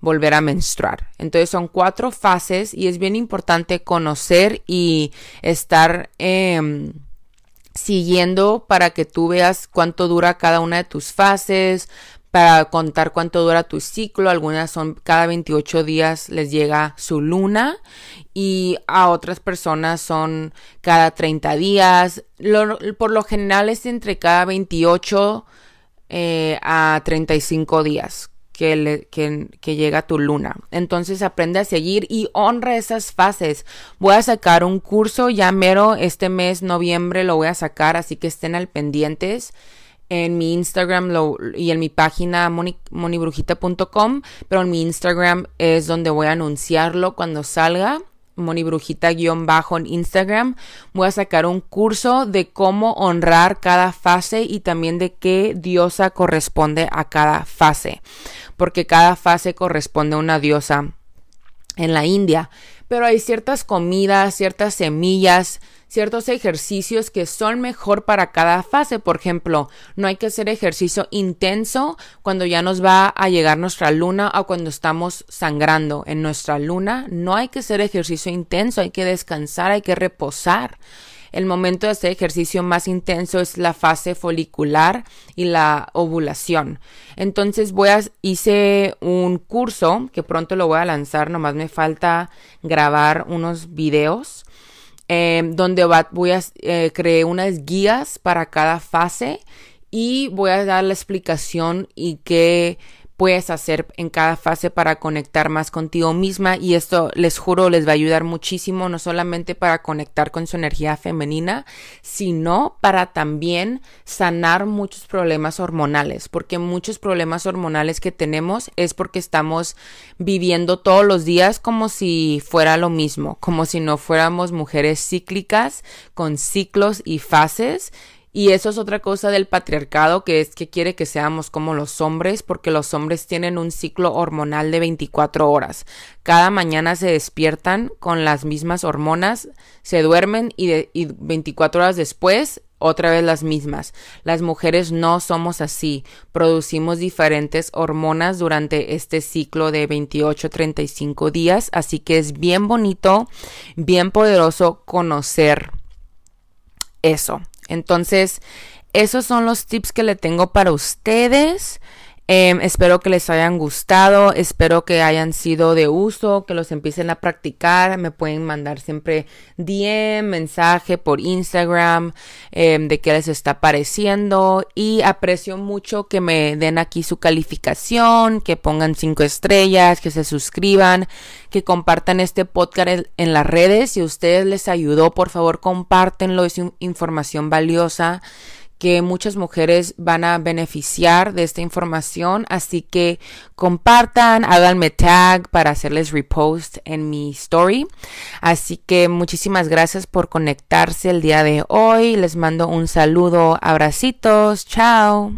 volver 0.01 0.33
a 0.33 0.41
menstruar. 0.41 1.09
Entonces 1.17 1.49
son 1.49 1.69
cuatro 1.69 2.11
fases 2.11 2.73
y 2.73 2.87
es 2.87 2.97
bien 2.97 3.15
importante 3.15 3.81
conocer 3.81 4.61
y 4.67 5.13
estar 5.41 6.09
eh, 6.19 6.91
siguiendo 7.73 8.65
para 8.67 8.91
que 8.91 9.05
tú 9.05 9.27
veas 9.29 9.67
cuánto 9.67 10.07
dura 10.07 10.37
cada 10.37 10.59
una 10.59 10.77
de 10.77 10.83
tus 10.83 11.11
fases, 11.13 11.89
para 12.31 12.65
contar 12.65 13.11
cuánto 13.11 13.43
dura 13.43 13.63
tu 13.63 13.79
ciclo. 13.79 14.29
Algunas 14.29 14.71
son 14.71 14.95
cada 15.03 15.27
28 15.27 15.83
días 15.83 16.29
les 16.29 16.51
llega 16.51 16.95
su 16.97 17.21
luna 17.21 17.77
y 18.33 18.77
a 18.87 19.09
otras 19.09 19.39
personas 19.39 20.01
son 20.01 20.53
cada 20.81 21.11
30 21.11 21.55
días. 21.55 22.23
por 22.97 23.11
lo 23.11 23.23
general 23.23 23.69
es 23.69 23.85
entre 23.85 24.17
cada 24.17 24.45
28 24.45 25.45
eh, 26.09 26.59
a 26.61 27.01
35 27.05 27.83
días 27.83 28.32
que, 28.53 29.07
que, 29.59 29.75
llega 29.75 30.07
tu 30.07 30.19
luna. 30.19 30.55
Entonces 30.71 31.21
aprende 31.21 31.59
a 31.59 31.65
seguir 31.65 32.05
y 32.09 32.29
honra 32.33 32.77
esas 32.77 33.11
fases. 33.11 33.65
Voy 33.99 34.13
a 34.13 34.21
sacar 34.21 34.63
un 34.63 34.79
curso 34.79 35.29
ya 35.29 35.51
mero 35.51 35.95
este 35.95 36.29
mes, 36.29 36.61
noviembre, 36.61 37.23
lo 37.23 37.35
voy 37.35 37.47
a 37.47 37.55
sacar, 37.55 37.97
así 37.97 38.15
que 38.15 38.27
estén 38.27 38.55
al 38.55 38.67
pendientes 38.67 39.53
en 40.09 40.37
mi 40.37 40.53
Instagram 40.53 41.11
y 41.55 41.71
en 41.71 41.79
mi 41.79 41.89
página 41.89 42.49
monibrujita.com, 42.49 44.21
pero 44.47 44.61
en 44.61 44.69
mi 44.69 44.81
Instagram 44.83 45.47
es 45.57 45.87
donde 45.87 46.11
voy 46.11 46.27
a 46.27 46.33
anunciarlo 46.33 47.15
cuando 47.15 47.43
salga. 47.43 47.99
Monibrujita-bajo 48.35 49.77
en 49.77 49.85
Instagram. 49.85 50.55
Voy 50.93 51.07
a 51.07 51.11
sacar 51.11 51.45
un 51.45 51.61
curso 51.61 52.25
de 52.25 52.49
cómo 52.49 52.93
honrar 52.93 53.59
cada 53.59 53.91
fase 53.91 54.43
y 54.43 54.61
también 54.61 54.97
de 54.97 55.13
qué 55.13 55.53
diosa 55.55 56.09
corresponde 56.09 56.87
a 56.91 57.05
cada 57.05 57.45
fase 57.45 58.01
porque 58.57 58.85
cada 58.85 59.15
fase 59.15 59.55
corresponde 59.55 60.15
a 60.15 60.19
una 60.19 60.39
diosa 60.39 60.93
en 61.75 61.93
la 61.93 62.05
India. 62.05 62.49
Pero 62.87 63.05
hay 63.05 63.19
ciertas 63.19 63.63
comidas, 63.63 64.35
ciertas 64.35 64.75
semillas, 64.75 65.59
ciertos 65.93 66.27
ejercicios 66.27 67.11
que 67.11 67.27
son 67.27 67.61
mejor 67.61 68.03
para 68.03 68.31
cada 68.31 68.63
fase. 68.63 68.97
Por 68.97 69.17
ejemplo, 69.17 69.69
no 69.95 70.07
hay 70.07 70.15
que 70.15 70.25
hacer 70.25 70.49
ejercicio 70.49 71.07
intenso 71.11 71.97
cuando 72.23 72.47
ya 72.47 72.63
nos 72.63 72.83
va 72.83 73.09
a 73.09 73.29
llegar 73.29 73.59
nuestra 73.59 73.91
luna 73.91 74.31
o 74.33 74.47
cuando 74.47 74.71
estamos 74.71 75.23
sangrando 75.29 76.03
en 76.07 76.23
nuestra 76.23 76.57
luna. 76.57 77.05
No 77.11 77.35
hay 77.35 77.49
que 77.49 77.59
hacer 77.59 77.79
ejercicio 77.79 78.31
intenso, 78.31 78.81
hay 78.81 78.89
que 78.89 79.05
descansar, 79.05 79.69
hay 79.69 79.83
que 79.83 79.93
reposar. 79.93 80.79
El 81.31 81.45
momento 81.45 81.85
de 81.85 81.91
hacer 81.91 82.11
ejercicio 82.11 82.63
más 82.63 82.87
intenso 82.87 83.39
es 83.39 83.59
la 83.59 83.75
fase 83.75 84.15
folicular 84.15 85.03
y 85.35 85.45
la 85.45 85.89
ovulación. 85.93 86.79
Entonces 87.17 87.71
voy 87.71 87.89
a, 87.89 88.01
hice 88.23 88.95
un 88.99 89.37
curso 89.37 90.09
que 90.11 90.23
pronto 90.23 90.55
lo 90.55 90.65
voy 90.65 90.79
a 90.79 90.85
lanzar, 90.85 91.29
nomás 91.29 91.53
me 91.53 91.69
falta 91.69 92.31
grabar 92.63 93.25
unos 93.27 93.75
videos. 93.75 94.45
Em, 95.15 95.55
donde 95.55 95.85
voy 96.11 96.31
a 96.31 96.41
eh, 96.61 96.91
crear 96.91 97.25
unas 97.25 97.65
guías 97.65 98.17
para 98.17 98.47
cada 98.47 98.79
fase 98.79 99.41
y 99.91 100.29
voy 100.29 100.49
a 100.49 100.65
dar 100.65 100.83
la 100.83 100.93
explicación 100.93 101.87
y 101.93 102.15
qué 102.23 102.79
puedes 103.17 103.49
hacer 103.49 103.87
en 103.97 104.09
cada 104.09 104.35
fase 104.35 104.69
para 104.69 104.99
conectar 104.99 105.49
más 105.49 105.71
contigo 105.71 106.13
misma 106.13 106.57
y 106.57 106.73
esto 106.73 107.11
les 107.13 107.37
juro 107.37 107.69
les 107.69 107.85
va 107.85 107.91
a 107.91 107.93
ayudar 107.93 108.23
muchísimo 108.23 108.89
no 108.89 108.99
solamente 108.99 109.55
para 109.55 109.81
conectar 109.81 110.31
con 110.31 110.47
su 110.47 110.57
energía 110.57 110.97
femenina 110.97 111.65
sino 112.01 112.77
para 112.81 113.13
también 113.13 113.81
sanar 114.03 114.65
muchos 114.65 115.05
problemas 115.05 115.59
hormonales 115.59 116.27
porque 116.29 116.57
muchos 116.57 116.99
problemas 116.99 117.45
hormonales 117.45 117.99
que 117.99 118.11
tenemos 118.11 118.71
es 118.75 118.93
porque 118.93 119.19
estamos 119.19 119.75
viviendo 120.17 120.79
todos 120.79 121.05
los 121.05 121.25
días 121.25 121.59
como 121.59 121.89
si 121.89 122.41
fuera 122.45 122.77
lo 122.77 122.89
mismo 122.89 123.37
como 123.39 123.65
si 123.65 123.79
no 123.79 123.97
fuéramos 123.97 124.51
mujeres 124.51 124.99
cíclicas 124.99 125.83
con 126.13 126.37
ciclos 126.37 127.01
y 127.05 127.19
fases 127.19 127.91
y 128.35 128.49
eso 128.49 128.71
es 128.71 128.79
otra 128.79 128.99
cosa 128.99 129.29
del 129.29 129.45
patriarcado, 129.45 130.23
que 130.23 130.41
es 130.41 130.55
que 130.55 130.67
quiere 130.67 130.95
que 130.95 131.05
seamos 131.05 131.51
como 131.51 131.75
los 131.75 132.01
hombres, 132.01 132.41
porque 132.41 132.71
los 132.71 132.95
hombres 132.95 133.27
tienen 133.27 133.59
un 133.59 133.69
ciclo 133.69 134.11
hormonal 134.15 134.71
de 134.71 134.79
24 134.79 135.51
horas. 135.51 135.85
Cada 136.23 136.49
mañana 136.49 136.95
se 136.95 137.11
despiertan 137.11 137.91
con 137.99 138.25
las 138.25 138.43
mismas 138.43 138.83
hormonas, 138.83 139.49
se 139.83 140.01
duermen 140.01 140.51
y, 140.57 140.65
de, 140.65 140.89
24 140.93 141.83
horas 141.83 141.95
después 141.95 142.63
otra 142.79 143.11
vez 143.11 143.23
las 143.23 143.43
mismas. 143.43 143.93
Las 144.23 144.41
mujeres 144.41 144.91
no 144.91 145.19
somos 145.19 145.61
así. 145.61 146.03
Producimos 146.31 146.97
diferentes 146.97 147.69
hormonas 147.71 148.39
durante 148.39 148.95
este 148.95 149.21
ciclo 149.21 149.71
de 149.71 149.87
28-35 149.87 151.29
días, 151.31 151.69
así 151.71 151.99
que 151.99 152.17
es 152.17 152.33
bien 152.33 152.67
bonito, 152.67 153.29
bien 153.75 154.09
poderoso 154.09 154.81
conocer 154.85 155.69
eso. 157.03 157.39
Entonces, 157.67 158.41
esos 158.93 159.25
son 159.25 159.45
los 159.45 159.65
tips 159.65 159.91
que 159.91 160.03
le 160.03 160.15
tengo 160.15 160.51
para 160.51 160.71
ustedes. 160.71 161.81
Em, 162.25 162.61
espero 162.61 163.01
que 163.01 163.09
les 163.09 163.29
hayan 163.29 163.57
gustado, 163.57 164.31
espero 164.31 164.85
que 164.85 165.01
hayan 165.01 165.33
sido 165.33 165.75
de 165.75 165.89
uso, 165.89 166.45
que 166.45 166.53
los 166.53 166.71
empiecen 166.71 167.09
a 167.09 167.15
practicar. 167.15 167.97
Me 167.97 168.11
pueden 168.11 168.45
mandar 168.45 168.79
siempre 168.79 169.25
DM, 169.57 170.29
mensaje 170.29 170.97
por 170.97 171.19
Instagram 171.19 172.13
em, 172.51 172.87
de 172.87 173.01
qué 173.01 173.11
les 173.11 173.27
está 173.27 173.59
pareciendo. 173.59 174.65
Y 174.73 175.01
aprecio 175.01 175.57
mucho 175.57 176.05
que 176.05 176.21
me 176.21 176.55
den 176.55 176.77
aquí 176.77 177.03
su 177.03 177.17
calificación, 177.17 178.39
que 178.39 178.55
pongan 178.55 178.95
cinco 178.95 179.23
estrellas, 179.23 179.99
que 179.99 180.09
se 180.09 180.23
suscriban, 180.23 181.07
que 181.49 181.65
compartan 181.65 182.21
este 182.21 182.45
podcast 182.45 183.05
en 183.17 183.33
las 183.33 183.45
redes. 183.45 183.91
Si 183.91 183.99
a 183.99 184.05
ustedes 184.05 184.45
les 184.45 184.69
ayudó, 184.69 185.11
por 185.11 185.29
favor, 185.29 185.59
compártenlo. 185.59 186.45
Es 186.45 186.55
información 186.79 187.49
valiosa 187.49 188.21
que 188.83 189.01
muchas 189.01 189.37
mujeres 189.37 189.95
van 189.97 190.25
a 190.25 190.37
beneficiar 190.39 191.31
de 191.33 191.43
esta 191.43 191.61
información, 191.61 192.45
así 192.49 192.81
que 192.81 193.17
compartan, 193.55 194.43
háganme 194.43 194.89
tag 194.89 195.47
para 195.47 195.69
hacerles 195.69 196.11
repost 196.11 196.79
en 196.83 197.09
mi 197.09 197.31
story. 197.31 197.87
Así 198.41 198.75
que 198.75 199.07
muchísimas 199.07 199.69
gracias 199.69 200.05
por 200.05 200.27
conectarse 200.27 201.11
el 201.11 201.21
día 201.21 201.43
de 201.43 201.63
hoy. 201.69 202.17
Les 202.17 202.35
mando 202.35 202.67
un 202.67 202.89
saludo, 202.89 203.57
abracitos, 203.61 204.65
chao. 204.65 205.31